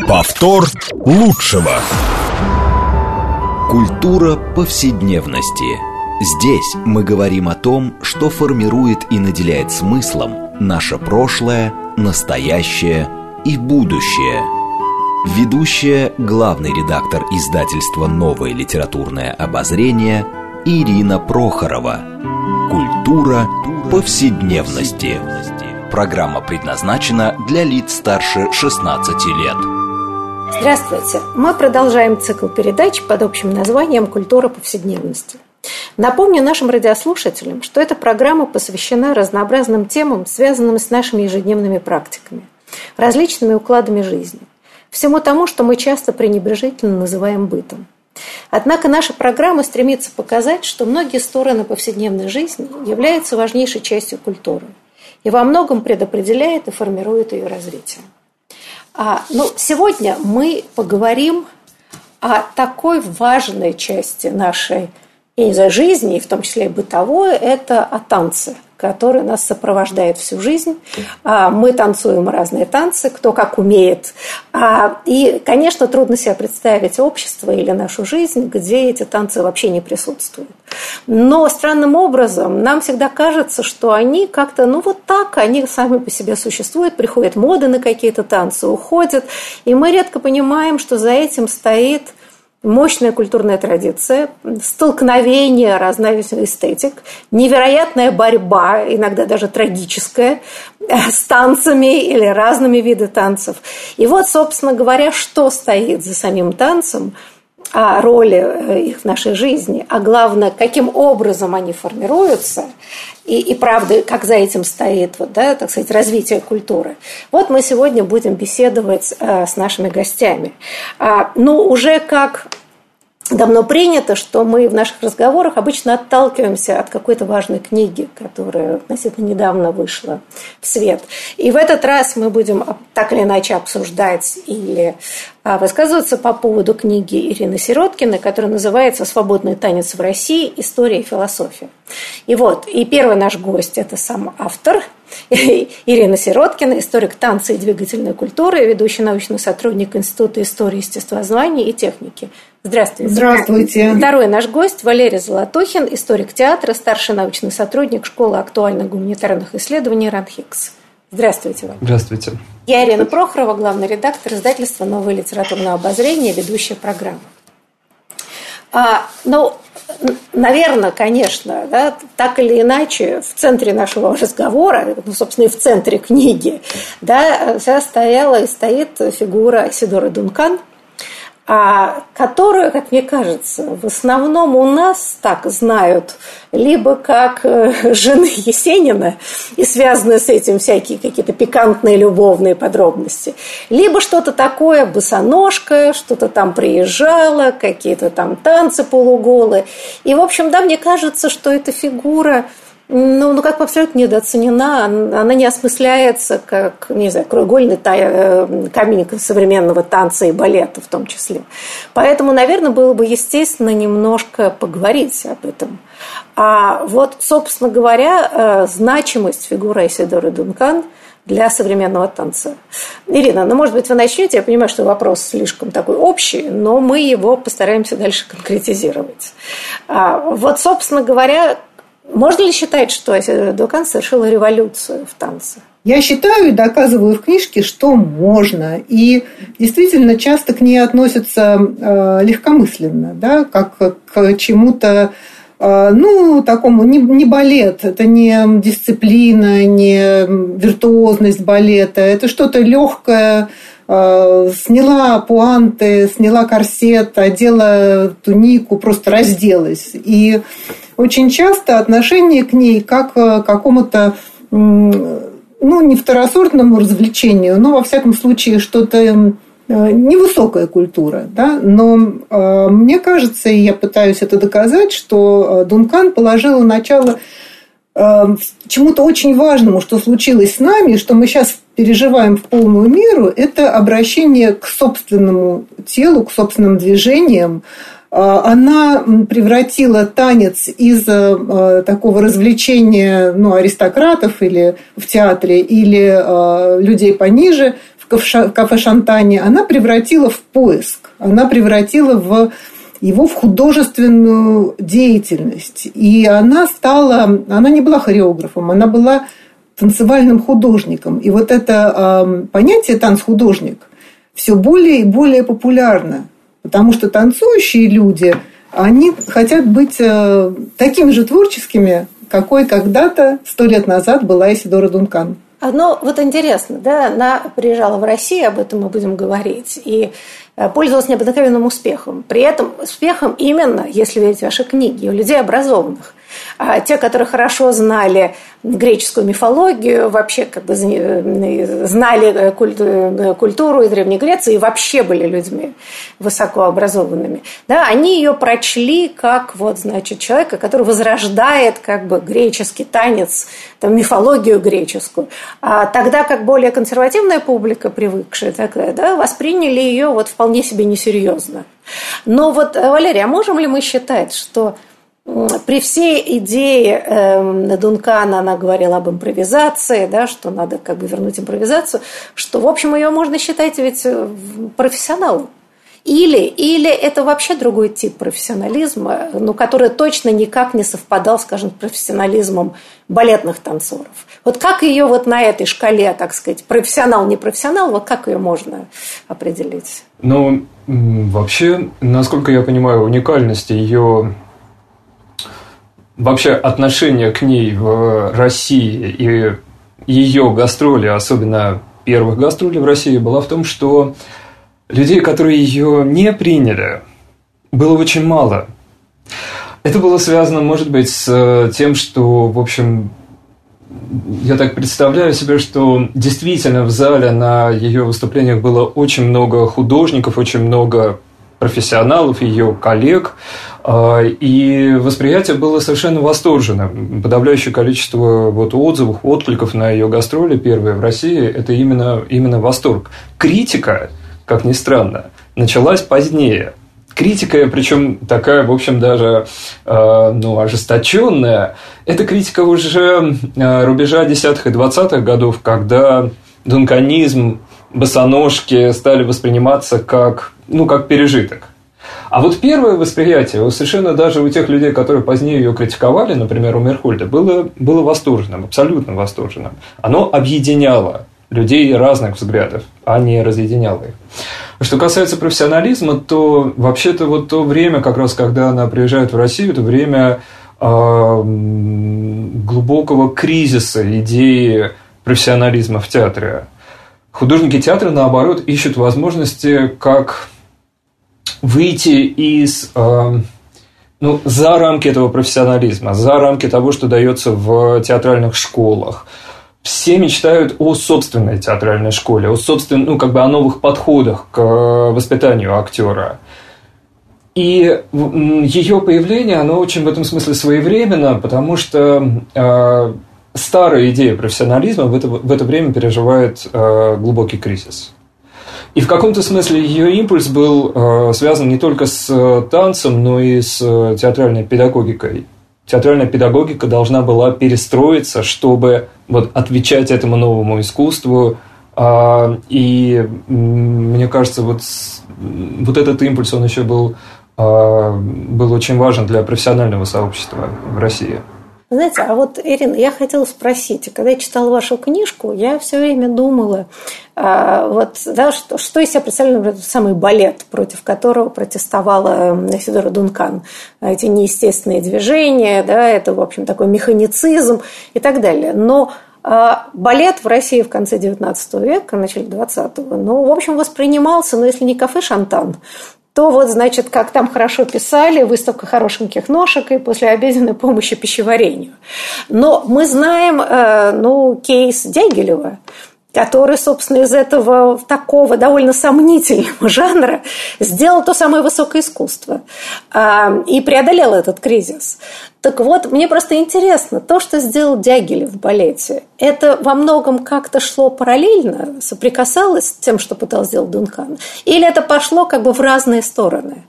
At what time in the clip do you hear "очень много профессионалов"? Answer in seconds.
420.38-422.42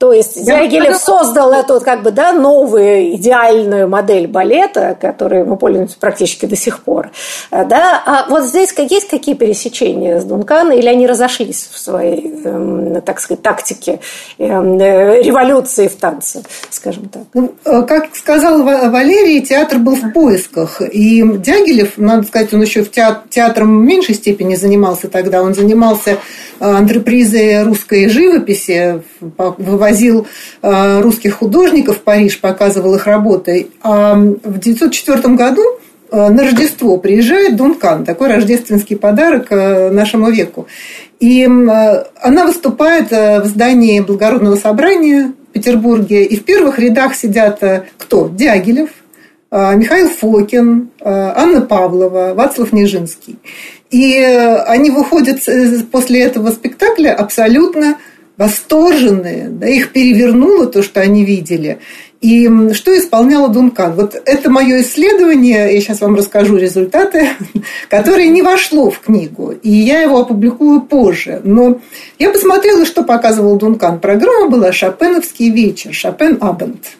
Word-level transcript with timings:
То 0.00 0.14
есть 0.14 0.46
Дягилев 0.46 0.96
создал 0.96 1.52
эту 1.52 1.78
как 1.78 2.02
бы, 2.02 2.10
да, 2.10 2.32
новую 2.32 3.16
идеальную 3.16 3.86
модель 3.86 4.26
балета, 4.26 4.96
которой 4.98 5.44
мы 5.44 5.58
пользуемся 5.58 5.98
практически 6.00 6.46
до 6.46 6.56
сих 6.56 6.80
пор. 6.80 7.10
Да? 7.50 8.02
А 8.06 8.24
вот 8.30 8.44
здесь 8.44 8.72
есть 8.78 9.10
какие 9.10 9.34
пересечения 9.34 10.18
с 10.18 10.24
Дунканом, 10.24 10.72
или 10.72 10.88
они 10.88 11.06
разошлись 11.06 11.68
в 11.70 11.78
своей, 11.78 12.32
эм, 12.44 13.02
так 13.02 13.20
сказать, 13.20 13.42
тактике 13.42 14.00
эм, 14.38 14.78
революции 14.78 15.86
в 15.86 15.96
танце, 15.96 16.44
скажем 16.70 17.10
так? 17.10 17.24
Ну, 17.34 17.52
э, 17.66 17.82
как 17.82 18.16
сказал 18.16 18.62
Валерий, 18.62 19.42
театр 19.42 19.80
был 19.80 19.96
в 19.96 20.12
поисках. 20.14 20.80
И 20.80 21.22
Дягилев, 21.22 21.98
надо 21.98 22.22
сказать, 22.22 22.54
он 22.54 22.62
еще 22.62 22.84
в 22.84 22.90
театром 22.90 23.82
в 23.82 23.84
меньшей 23.84 24.14
степени 24.14 24.54
занимался 24.54 25.08
тогда. 25.08 25.42
Он 25.42 25.52
занимался 25.52 26.12
э, 26.12 26.16
антрепризой 26.58 27.64
русской 27.64 28.08
живописи, 28.08 29.02
вывозил 29.36 29.89
возил 29.90 30.26
э, 30.62 31.00
русских 31.00 31.34
художников 31.34 31.98
в 31.98 32.00
Париж, 32.00 32.40
показывал 32.40 32.94
их 32.94 33.06
работы. 33.06 33.68
А 33.82 34.14
в 34.14 34.58
1904 34.58 35.34
году 35.34 35.62
э, 36.10 36.28
на 36.28 36.44
Рождество 36.44 36.96
приезжает 36.96 37.56
Дункан, 37.56 38.04
такой 38.04 38.28
рождественский 38.28 38.96
подарок 38.96 39.46
э, 39.50 39.90
нашему 39.90 40.30
веку. 40.30 40.66
И 41.18 41.44
она 41.44 42.46
выступает 42.46 43.10
в 43.10 43.44
здании 43.44 44.00
Благородного 44.00 44.56
собрания 44.56 45.34
в 45.50 45.52
Петербурге. 45.52 46.24
И 46.24 46.36
в 46.36 46.44
первых 46.44 46.78
рядах 46.78 47.14
сидят 47.14 47.62
кто? 47.98 48.30
Дягилев, 48.30 48.88
Михаил 49.50 50.08
Фокин, 50.08 50.88
Анна 51.02 51.60
Павлова, 51.60 52.32
Вацлав 52.32 52.72
Нежинский. 52.72 53.36
И 53.90 54.16
они 54.16 54.90
выходят 54.90 55.40
после 55.92 56.22
этого 56.22 56.52
спектакля 56.52 57.12
абсолютно 57.14 57.96
восторженные, 58.40 59.50
да, 59.50 59.68
их 59.68 59.92
перевернуло 59.92 60.64
то, 60.64 60.82
что 60.82 61.02
они 61.02 61.26
видели. 61.26 61.78
И 62.22 62.48
что 62.72 62.98
исполняла 62.98 63.50
Дункан? 63.50 63.92
Вот 63.92 64.14
это 64.14 64.48
мое 64.48 64.80
исследование, 64.80 65.74
я 65.74 65.80
сейчас 65.82 66.00
вам 66.00 66.14
расскажу 66.16 66.56
результаты, 66.56 67.28
которое 67.90 68.28
не 68.28 68.40
вошло 68.40 68.88
в 68.90 69.00
книгу, 69.00 69.52
и 69.62 69.70
я 69.70 70.00
его 70.00 70.20
опубликую 70.20 70.80
позже. 70.80 71.42
Но 71.44 71.80
я 72.18 72.30
посмотрела, 72.30 72.86
что 72.86 73.04
показывал 73.04 73.56
Дункан. 73.56 74.00
Программа 74.00 74.48
была 74.48 74.72
«Шопеновский 74.72 75.50
вечер», 75.50 75.92
«Шопен 75.92 76.38
Абенд». 76.40 76.96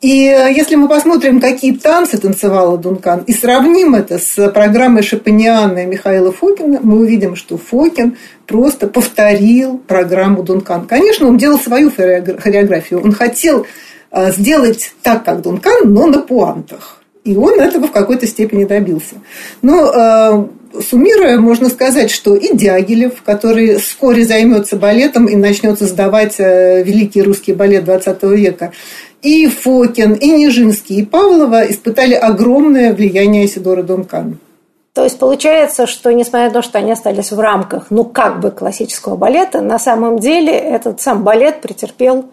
И 0.00 0.26
э, 0.26 0.50
если 0.54 0.76
мы 0.76 0.88
посмотрим, 0.88 1.40
какие 1.40 1.74
танцы 1.76 2.16
танцевала 2.16 2.78
Дункан, 2.78 3.22
и 3.26 3.34
сравним 3.34 3.94
это 3.94 4.18
с 4.18 4.48
программой 4.50 5.02
Шапаниана 5.02 5.80
и 5.80 5.86
Михаила 5.86 6.32
Фокина, 6.32 6.80
мы 6.82 7.00
увидим, 7.00 7.36
что 7.36 7.58
Фокин 7.58 8.16
просто 8.46 8.86
повторил 8.86 9.76
программу 9.78 10.42
Дункан. 10.42 10.86
Конечно, 10.86 11.28
он 11.28 11.36
делал 11.36 11.58
свою 11.58 11.90
хореографию. 11.90 13.02
Он 13.02 13.12
хотел 13.12 13.66
э, 14.10 14.32
сделать 14.32 14.94
так, 15.02 15.24
как 15.24 15.42
Дункан, 15.42 15.92
но 15.92 16.06
на 16.06 16.20
пуантах. 16.20 17.02
И 17.22 17.36
он 17.36 17.60
этого 17.60 17.88
в 17.88 17.92
какой-то 17.92 18.26
степени 18.26 18.64
добился. 18.64 19.16
Но 19.60 19.92
э, 19.92 20.80
суммируя, 20.80 21.38
можно 21.38 21.68
сказать, 21.68 22.10
что 22.10 22.34
и 22.34 22.56
Дягилев, 22.56 23.20
который 23.22 23.76
вскоре 23.76 24.24
займется 24.24 24.76
балетом 24.76 25.26
и 25.26 25.36
начнет 25.36 25.78
создавать 25.78 26.38
великий 26.38 27.20
русский 27.20 27.52
балет 27.52 27.84
XX 27.84 28.34
века, 28.34 28.72
и 29.22 29.46
Фокин, 29.46 30.14
и 30.14 30.30
Нижинский, 30.30 30.96
и 30.96 31.04
Павлова 31.04 31.70
испытали 31.70 32.14
огромное 32.14 32.92
влияние 32.92 33.46
Сидора 33.48 33.82
Дункана. 33.82 34.36
То 34.92 35.04
есть 35.04 35.18
получается, 35.18 35.86
что 35.86 36.12
несмотря 36.12 36.48
на 36.48 36.54
то, 36.54 36.62
что 36.62 36.78
они 36.78 36.90
остались 36.90 37.30
в 37.30 37.38
рамках, 37.38 37.86
ну, 37.90 38.04
как 38.04 38.40
бы 38.40 38.50
классического 38.50 39.16
балета, 39.16 39.60
на 39.60 39.78
самом 39.78 40.18
деле 40.18 40.52
этот 40.52 41.00
сам 41.00 41.22
балет 41.22 41.60
претерпел 41.60 42.26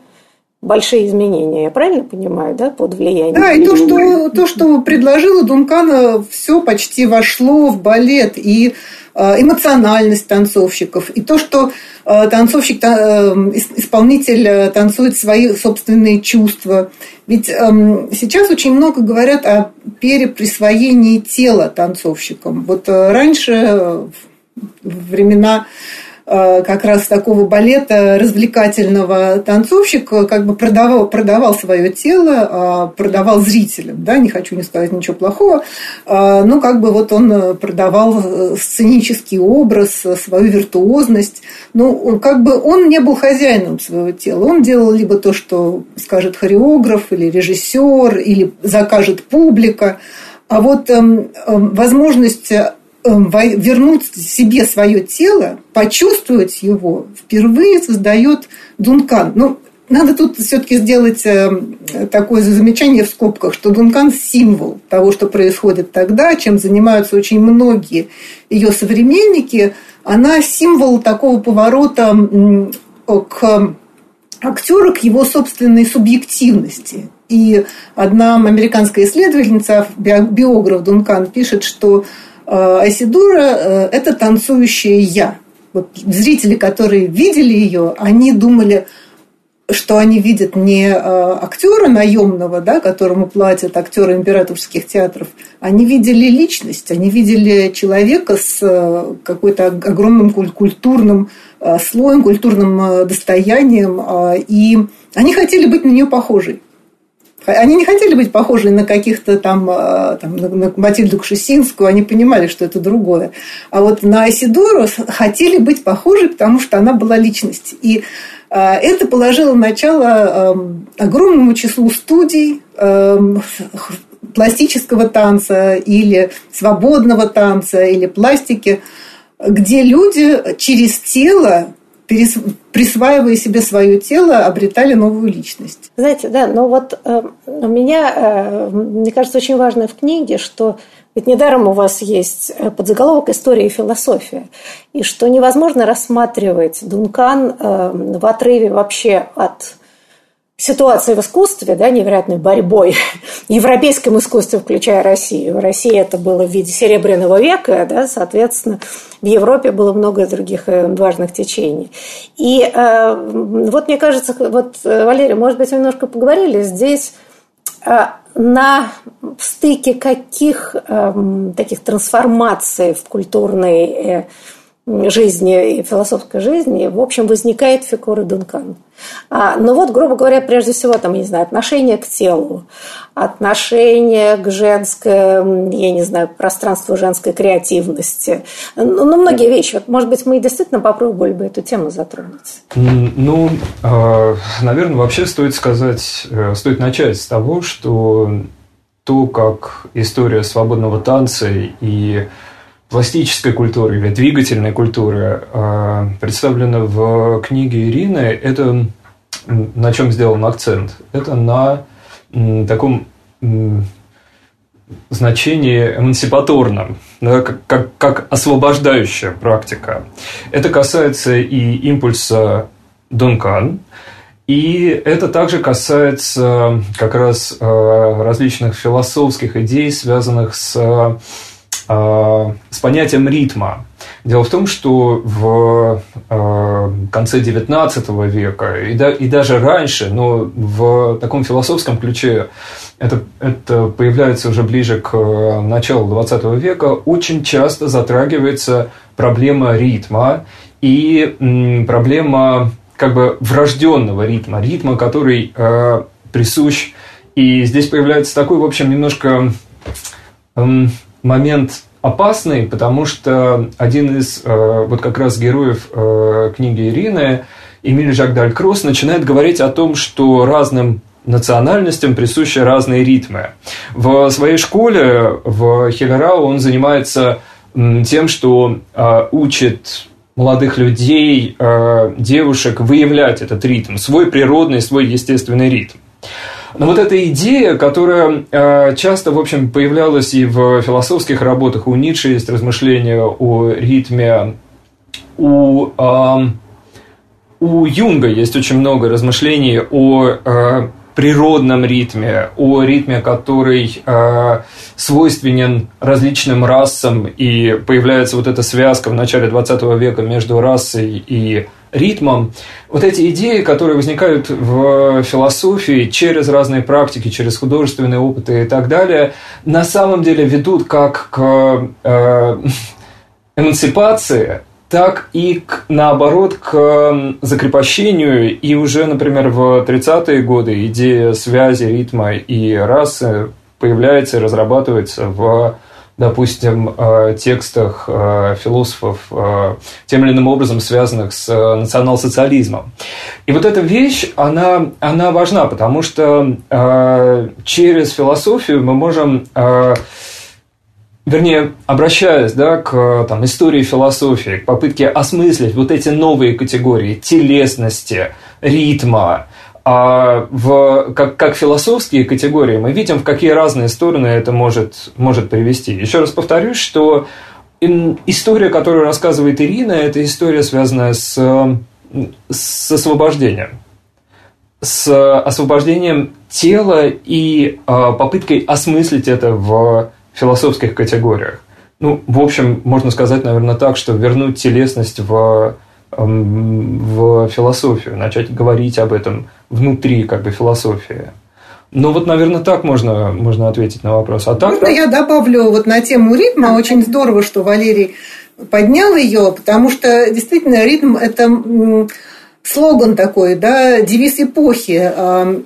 большие 0.62 1.08
изменения. 1.08 1.64
Я 1.64 1.72
правильно 1.72 2.04
понимаю, 2.04 2.56
да, 2.56 2.70
под 2.70 2.96
влиянием? 2.96 3.34
Да, 3.34 3.54
и 3.54 3.66
то, 3.66 3.76
что, 3.76 4.30
то, 4.30 4.48
что 4.48 4.82
предложила 4.82 5.44
Дункана, 5.44 6.24
все 6.30 6.62
почти 6.62 7.06
вошло 7.06 7.68
в 7.68 7.82
балет. 7.82 8.38
И 8.38 8.74
э, 9.16 9.42
эмоциональность 9.42 10.28
танцовщиков, 10.28 11.10
и 11.12 11.22
то, 11.22 11.38
что 11.38 11.72
Э, 12.10 12.30
танцовщик, 12.30 12.82
э, 12.84 13.34
исполнитель 13.76 14.72
танцует 14.72 15.18
свои 15.18 15.54
собственные 15.54 16.22
чувства. 16.22 16.90
Ведь 17.28 17.50
эм, 17.50 18.10
сейчас 18.14 18.50
очень 18.50 18.74
много 18.74 19.02
говорят 19.02 19.46
о 19.46 19.72
переприсвоении 20.00 21.20
тела 21.20 21.68
танцовщикам. 21.68 22.64
Вот 22.64 22.88
раньше, 22.88 24.08
в 24.56 25.12
времена 25.12 25.68
как 26.28 26.84
раз 26.84 27.08
такого 27.08 27.46
балета 27.46 28.18
развлекательного 28.20 29.40
танцовщик 29.40 30.10
как 30.10 30.46
бы 30.46 30.56
продавал, 30.56 31.08
продавал 31.08 31.56
свое 31.56 31.90
тело, 31.90 32.48
а, 32.52 32.88
продавал 32.88 33.40
зрителям, 33.40 34.04
да, 34.04 34.18
не 34.18 34.28
хочу 34.28 34.58
не 34.58 34.64
сказать 34.64 34.92
ничего 34.92 35.16
плохого, 35.16 35.64
а, 36.06 36.44
но 36.44 36.60
как 36.60 36.82
бы 36.82 36.92
вот 36.92 37.14
он 37.14 37.56
продавал 37.56 38.22
э, 38.22 38.56
сценический 38.60 39.40
образ, 39.40 40.04
свою 40.22 40.52
виртуозность, 40.52 41.44
ну, 41.74 42.20
как 42.20 42.44
бы 42.44 42.62
он 42.62 42.90
не 42.90 43.00
был 43.00 43.16
хозяином 43.16 43.80
своего 43.80 44.12
тела, 44.12 44.46
он 44.46 44.62
делал 44.62 44.92
либо 44.92 45.18
то, 45.18 45.32
что 45.32 45.84
скажет 45.96 46.36
хореограф 46.36 47.14
или 47.14 47.30
режиссер, 47.30 48.18
или 48.18 48.54
закажет 48.64 49.24
публика, 49.24 50.00
а 50.50 50.60
вот 50.60 50.90
эм, 50.90 51.30
возможность 51.46 52.52
вернуть 53.08 54.06
себе 54.16 54.66
свое 54.66 55.02
тело, 55.02 55.60
почувствовать 55.74 56.62
его, 56.64 57.08
впервые 57.16 57.82
создает 57.82 58.50
Дункан. 58.78 59.34
Ну, 59.36 59.58
надо 59.90 60.16
тут 60.16 60.38
все-таки 60.38 60.78
сделать 60.78 61.22
эм, 61.26 61.78
такое 62.12 62.42
замечание 62.42 63.06
в 63.06 63.10
скобках, 63.10 63.54
что 63.54 63.70
Дункан– 63.70 64.12
символ 64.14 64.80
того, 64.90 65.14
что 65.14 65.28
происходит 65.28 65.94
тогда, 65.94 66.36
чем 66.36 66.60
занимаются 66.60 67.16
очень 67.16 67.40
многие 67.40 68.10
ее 68.50 68.72
современники. 68.74 69.74
Она 70.04 70.42
символ 70.42 71.00
такого 71.00 71.40
поворота 71.40 72.16
к 73.06 73.76
актеру, 74.42 74.94
к 74.94 74.98
его 75.00 75.24
собственной 75.24 75.86
субъективности. 75.86 77.10
И 77.30 77.66
одна 77.96 78.36
американская 78.36 79.06
исследовательница, 79.06 79.88
биограф 79.98 80.84
Дункан, 80.84 81.28
пишет, 81.28 81.64
что 81.64 82.06
Айсидора 82.48 83.42
э,– 83.42 83.90
это 83.92 84.14
танцующее 84.14 85.00
«я». 85.00 85.38
Вот 85.74 85.90
зрители, 85.96 86.56
которые 86.56 87.08
видели 87.08 87.54
ее, 87.54 87.94
они 87.98 88.32
думали, 88.32 88.88
что 89.70 89.98
они 89.98 90.20
видят 90.20 90.56
не 90.56 90.88
э, 90.88 90.94
актера 90.96 91.90
наемного, 91.90 92.62
да, 92.62 92.80
которому 92.80 93.28
платят 93.28 93.76
актеры 93.76 94.14
императорских 94.14 94.88
театров, 94.88 95.28
они 95.60 95.86
видели 95.86 96.30
личность, 96.30 96.90
они 96.90 97.10
видели 97.10 97.70
человека 97.74 98.38
с 98.38 99.18
какой-то 99.24 99.68
огромным 99.68 100.32
культурным 100.32 101.30
слоем, 101.82 102.24
культурным 102.24 103.06
достоянием, 103.08 104.00
и 104.48 104.88
они 105.16 105.34
хотели 105.34 105.66
быть 105.66 105.84
на 105.84 105.90
нее 105.90 106.06
похожей. 106.06 106.62
Они 107.48 107.76
не 107.76 107.86
хотели 107.86 108.14
быть 108.14 108.32
похожи 108.32 108.70
на 108.72 108.84
каких-то 108.84 109.38
там, 109.40 109.70
э, 109.70 110.18
там 110.20 110.36
на 110.36 110.74
Матильду 110.76 111.18
Кшесинскую, 111.18 111.88
они 111.88 112.02
понимали, 112.02 112.48
что 112.48 112.66
это 112.66 112.80
другое. 112.80 113.32
А 113.70 113.82
вот 113.82 114.04
на 114.04 114.24
Айсидору 114.24 114.86
хотели 115.08 115.58
быть 115.58 115.84
похожи, 115.84 116.28
потому 116.28 116.60
что 116.60 116.78
она 116.78 116.94
была 116.94 117.18
личность. 117.18 117.76
И 117.82 118.04
э, 118.50 118.60
это 118.60 119.08
положило 119.08 119.54
начало 119.54 120.54
эм, 120.54 120.88
огромному 120.98 121.54
числу 121.54 121.90
студий 121.90 122.62
эм, 122.76 123.42
пластического 124.36 125.08
танца 125.08 125.76
или 125.76 126.32
свободного 126.52 127.28
танца 127.28 127.82
или 127.84 128.08
пластики, 128.08 128.82
где 129.40 129.84
люди 129.84 130.56
через 130.58 131.00
тело 131.00 131.74
присваивая 132.08 133.36
себе 133.36 133.62
свое 133.62 134.00
тело, 134.00 134.46
обретали 134.46 134.94
новую 134.94 135.32
личность. 135.32 135.92
Знаете, 135.98 136.30
да, 136.30 136.48
но 136.48 136.68
вот 136.68 137.00
э, 137.04 137.22
у 137.46 137.68
меня, 137.68 138.14
э, 138.16 138.70
мне 138.70 139.12
кажется, 139.12 139.38
очень 139.38 139.58
важно 139.58 139.88
в 139.88 139.96
книге, 139.96 140.38
что 140.38 140.78
ведь 141.18 141.26
недаром 141.26 141.68
у 141.68 141.72
вас 141.72 142.04
есть 142.04 142.52
э, 142.56 142.70
подзаголовок 142.70 143.30
«История 143.30 143.66
и 143.66 143.70
философия», 143.70 144.48
и 144.94 145.02
что 145.02 145.28
невозможно 145.28 145.88
рассматривать 145.88 146.88
Дункан 146.88 147.56
э, 147.60 147.92
в 148.20 148.24
отрыве 148.24 148.70
вообще 148.70 149.28
от 149.34 149.78
ситуации 150.60 151.14
в 151.14 151.20
искусстве, 151.20 151.76
да, 151.76 151.92
невероятной 151.92 152.38
борьбой, 152.38 152.96
европейском 153.48 154.18
искусстве, 154.18 154.58
включая 154.58 155.04
Россию. 155.04 155.56
В 155.56 155.60
России 155.60 155.96
это 155.96 156.18
было 156.18 156.48
в 156.48 156.50
виде 156.50 156.72
Серебряного 156.72 157.40
века, 157.40 157.86
да, 157.88 158.08
соответственно, 158.08 158.80
в 159.22 159.26
Европе 159.26 159.72
было 159.72 159.94
много 159.94 160.26
других 160.26 160.64
э, 160.68 160.88
важных 160.88 161.32
течений. 161.32 161.92
И 162.38 162.62
э, 162.64 163.16
вот 163.70 163.88
мне 163.88 163.98
кажется, 163.98 164.36
вот, 164.38 164.78
э, 164.84 165.06
Валерий, 165.06 165.36
может 165.36 165.60
быть, 165.60 165.72
немножко 165.72 166.08
поговорили 166.08 166.64
здесь 166.64 167.14
э, 167.86 168.08
на 168.34 168.92
стыке 169.38 169.94
каких 169.94 170.76
э, 170.76 171.52
таких 171.56 171.82
трансформаций 171.82 172.96
в 172.96 173.04
культурной 173.04 173.86
э, 173.86 174.24
жизни 174.88 175.80
и 175.80 175.84
философской 175.84 176.40
жизни, 176.40 176.88
в 176.88 177.00
общем, 177.02 177.28
возникает 177.28 177.84
фигура 177.84 178.24
Дункана. 178.24 178.76
А, 179.30 179.58
ну 179.58 179.76
вот, 179.76 179.92
грубо 179.92 180.16
говоря, 180.16 180.40
прежде 180.40 180.72
всего, 180.72 180.94
там, 180.94 181.14
я 181.14 181.20
не 181.20 181.26
знаю, 181.26 181.44
отношение 181.44 181.98
к 181.98 182.08
телу, 182.08 182.64
отношение 183.14 184.38
к 184.38 184.50
женской, 184.50 185.14
я 185.14 185.92
не 185.92 186.04
знаю, 186.04 186.30
пространству 186.30 186.96
женской 186.96 187.34
креативности. 187.34 188.44
Ну, 188.76 189.06
ну 189.06 189.22
многие 189.22 189.50
вещи. 189.50 189.76
Вот, 189.76 189.90
может 189.90 190.10
быть, 190.10 190.26
мы 190.26 190.40
действительно 190.40 190.80
попробовали 190.80 191.34
бы 191.34 191.46
эту 191.46 191.62
тему 191.62 191.90
затронуть. 191.90 192.64
Ну, 192.76 193.50
а, 193.84 194.36
наверное, 194.62 194.96
вообще 194.96 195.26
стоит 195.26 195.54
сказать, 195.54 196.28
э, 196.32 196.56
стоит 196.56 196.80
начать 196.80 197.18
с 197.18 197.28
того, 197.28 197.62
что 197.62 198.32
то, 199.04 199.28
как 199.28 199.88
история 199.94 200.44
свободного 200.44 201.00
танца 201.00 201.48
и 201.50 202.28
пластической 202.90 203.54
культуры 203.54 203.98
или 203.98 204.10
двигательной 204.10 204.72
культуры 204.72 205.44
а, 205.54 206.10
представлена 206.20 206.80
в 206.80 207.42
книге 207.42 207.90
Ирины, 207.90 208.20
это 208.20 208.86
на 209.48 209.94
чем 209.94 210.12
сделан 210.12 210.46
акцент? 210.46 210.96
Это 211.12 211.36
на 211.36 211.84
таком 212.68 213.08
значении 215.10 215.98
эмансипаторном, 215.98 216.98
да, 217.20 217.42
как, 217.42 217.66
как, 217.68 217.98
как 217.98 218.28
освобождающая 218.30 219.32
практика. 219.32 220.04
Это 220.52 220.70
касается 220.70 221.36
и 221.36 221.76
импульса 221.76 222.68
Дункан, 223.10 223.80
и 224.48 225.02
это 225.04 225.28
также 225.28 225.60
касается 225.60 226.82
как 226.98 227.16
раз 227.16 227.58
а, 227.60 228.24
различных 228.24 228.76
философских 228.76 229.58
идей, 229.58 229.92
связанных 229.92 230.56
с 230.56 231.20
с 231.88 232.80
понятием 232.82 233.28
ритма. 233.30 233.86
Дело 234.24 234.44
в 234.44 234.50
том, 234.50 234.68
что 234.68 235.22
в 235.24 236.02
а, 236.30 236.94
конце 237.12 237.40
XIX 237.40 238.30
века 238.30 238.76
и, 238.82 238.94
да, 238.94 239.10
и 239.10 239.28
даже 239.28 239.60
раньше, 239.60 240.10
но 240.12 240.50
в 240.54 241.18
таком 241.20 241.44
философском 241.44 241.98
ключе 241.98 242.48
это, 243.00 243.24
это 243.40 243.88
появляется 243.88 244.50
уже 244.50 244.64
ближе 244.64 245.00
к 245.00 245.16
началу 245.62 246.14
XX 246.14 246.60
века, 246.60 246.86
очень 246.86 247.44
часто 247.44 247.88
затрагивается 247.88 248.90
проблема 249.16 249.78
ритма 249.78 250.46
и 250.82 251.86
проблема 251.88 252.72
как 252.98 253.14
бы 253.14 253.38
врожденного 253.40 254.26
ритма, 254.26 254.62
ритма, 254.62 254.98
который 254.98 255.54
присущ. 256.32 256.92
И 257.36 257.64
здесь 257.64 257.88
появляется 257.88 258.34
такой, 258.34 258.58
в 258.58 258.66
общем, 258.66 258.90
немножко 258.90 259.54
момент 261.28 261.84
опасный, 262.02 262.64
потому 262.64 263.06
что 263.06 263.70
один 263.78 264.18
из 264.18 264.42
э, 264.44 264.86
вот 264.88 265.02
как 265.02 265.18
раз 265.18 265.38
героев 265.38 265.90
э, 265.92 266.54
книги 266.56 266.90
Ирины, 266.90 267.46
Эмиль 267.84 268.14
Жак 268.14 268.34
Далькросс, 268.34 268.84
начинает 268.84 269.26
говорить 269.26 269.60
о 269.60 269.70
том, 269.70 269.96
что 269.96 270.46
разным 270.46 271.02
национальностям 271.26 272.16
присущи 272.16 272.60
разные 272.60 273.04
ритмы. 273.04 273.52
В 273.94 274.30
своей 274.30 274.58
школе 274.58 275.40
в 275.44 275.92
Хелерау 275.92 276.46
он 276.46 276.60
занимается 276.60 277.40
тем, 277.74 278.28
что 278.28 278.80
э, 278.96 279.28
учит 279.32 280.08
молодых 280.36 280.78
людей, 280.78 281.58
девушек 282.20 282.80
выявлять 282.80 283.42
этот 283.42 283.66
ритм, 283.66 283.98
свой 283.98 284.28
природный, 284.28 284.84
свой 284.84 285.08
естественный 285.08 285.68
ритм. 285.68 285.98
Но 286.80 286.86
вот 286.86 287.00
эта 287.00 287.28
идея, 287.30 287.76
которая 287.76 288.46
э, 288.52 288.96
часто, 288.96 289.32
в 289.32 289.40
общем, 289.40 289.72
появлялась 289.72 290.34
и 290.34 290.46
в 290.46 290.82
философских 290.82 291.42
работах, 291.42 291.88
у 291.88 291.96
Ницше 291.96 292.30
есть 292.30 292.50
размышления 292.50 293.22
о 293.22 293.72
ритме, 293.72 294.56
у, 295.38 295.90
у 297.60 297.86
Юнга 297.86 298.28
есть 298.28 298.56
очень 298.56 298.78
много 298.78 299.10
размышлений 299.10 299.80
о 299.80 300.38
э, 300.44 300.88
природном 301.16 301.84
ритме, 301.84 302.50
о 302.58 302.84
ритме, 302.84 303.22
который 303.22 304.04
э, 304.06 304.62
свойственен 304.96 305.88
различным 306.00 306.64
расам, 306.64 307.26
и 307.26 307.74
появляется 307.74 308.36
вот 308.36 308.46
эта 308.46 308.62
связка 308.62 309.10
в 309.10 309.16
начале 309.16 309.48
20 309.48 309.82
века 310.00 310.22
между 310.22 310.62
расой 310.62 311.24
и 311.26 311.66
ритмом. 311.92 312.54
Вот 312.90 313.04
эти 313.04 313.30
идеи, 313.32 313.62
которые 313.62 313.96
возникают 313.96 314.50
в 314.50 315.24
философии 315.24 316.10
через 316.10 316.50
разные 316.50 316.82
практики, 316.82 317.30
через 317.30 317.58
художественные 317.58 318.20
опыты 318.20 318.64
и 318.64 318.66
так 318.66 318.88
далее, 318.88 319.34
на 319.66 319.84
самом 319.84 320.24
деле 320.24 320.46
ведут 320.46 320.88
как 320.88 321.30
к 321.30 321.90
э, 322.04 322.58
эмансипации, 323.58 324.62
так 324.90 325.30
и 325.34 325.62
к, 325.66 325.86
наоборот 325.90 326.56
к 326.56 327.36
закрепощению. 327.42 328.58
И 328.60 328.76
уже, 328.76 329.06
например, 329.06 329.50
в 329.50 329.84
30-е 329.84 330.42
годы 330.42 330.86
идея 330.88 331.34
связи 331.34 331.86
ритма 331.86 332.36
и 332.36 332.74
расы 332.74 333.52
появляется 333.80 334.38
и 334.38 334.40
разрабатывается 334.40 335.28
в 335.28 335.78
допустим, 336.18 336.96
э, 336.98 337.36
текстах 337.38 338.06
э, 338.08 338.56
философов, 338.60 339.20
э, 339.30 339.76
тем 340.08 340.26
или 340.26 340.32
иным 340.32 340.48
образом 340.48 340.80
связанных 340.80 341.32
с 341.32 341.48
национал-социализмом. 341.48 342.92
И 343.46 343.52
вот 343.52 343.66
эта 343.66 343.82
вещь, 343.82 344.32
она, 344.36 344.88
она 345.00 345.32
важна, 345.32 345.66
потому 345.66 346.02
что 346.02 346.58
через 347.64 348.14
философию 348.14 348.84
мы 348.84 348.94
можем 348.94 349.48
вернее, 351.26 351.74
обращаясь 351.86 352.54
да, 352.54 352.78
к 352.78 353.26
там, 353.28 353.44
истории 353.44 353.84
философии, 353.84 354.58
к 354.58 354.66
попытке 354.66 355.10
осмыслить 355.10 355.76
вот 355.76 355.92
эти 355.92 356.10
новые 356.10 356.54
категории 356.54 357.16
телесности, 357.16 358.32
ритма, 358.62 359.48
а 359.90 360.50
в, 360.52 361.14
как, 361.14 361.38
как 361.38 361.56
философские 361.56 362.26
категории 362.26 362.76
мы 362.76 362.92
видим, 362.92 363.20
в 363.20 363.24
какие 363.24 363.52
разные 363.52 363.88
стороны 363.88 364.28
это 364.28 364.52
может, 364.52 365.14
может 365.16 365.50
привести. 365.50 365.94
Еще 365.94 366.20
раз 366.20 366.32
повторюсь, 366.32 366.76
что 366.76 367.28
история, 367.80 368.70
которую 368.70 369.06
рассказывает 369.06 369.62
Ирина, 369.62 369.94
это 369.94 370.22
история, 370.26 370.64
связанная 370.64 371.14
с, 371.14 371.38
с 372.50 372.92
освобождением. 372.92 373.80
С 374.82 375.08
освобождением 375.40 376.34
тела 376.50 377.08
и 377.08 377.80
а, 377.88 378.12
попыткой 378.12 378.66
осмыслить 378.68 379.30
это 379.30 379.54
в 379.54 380.12
философских 380.34 380.96
категориях. 380.96 381.62
Ну, 382.02 382.22
в 382.28 382.42
общем, 382.42 382.82
можно 382.84 383.10
сказать, 383.10 383.46
наверное, 383.46 383.76
так, 383.76 383.96
что 383.96 384.12
вернуть 384.12 384.62
телесность 384.62 385.22
в 385.22 385.78
в 386.18 387.48
философию, 387.50 388.18
начать 388.18 388.54
говорить 388.54 388.98
об 389.00 389.14
этом 389.14 389.48
внутри 389.70 390.24
как 390.24 390.44
бы 390.44 390.52
философии. 390.52 391.32
Ну 391.92 392.12
вот, 392.12 392.28
наверное, 392.28 392.62
так 392.62 392.84
можно, 392.84 393.32
можно 393.32 393.70
ответить 393.70 394.04
на 394.04 394.16
вопрос. 394.16 394.48
А 394.48 394.56
так, 394.56 394.72
можно 394.72 394.88
я 394.88 395.08
добавлю 395.08 395.72
вот 395.72 395.86
на 395.86 396.02
тему 396.02 396.36
ритма? 396.36 396.76
Очень 396.76 397.02
здорово, 397.04 397.42
что 397.42 397.64
Валерий 397.64 398.16
поднял 398.70 399.16
ее, 399.16 399.54
потому 399.56 399.90
что 399.90 400.30
действительно 400.32 400.84
ритм– 400.84 401.16
это 401.18 401.48
слоган 402.68 403.16
такой, 403.16 403.56
да, 403.56 404.02
девиз 404.02 404.40
эпохи. 404.40 405.12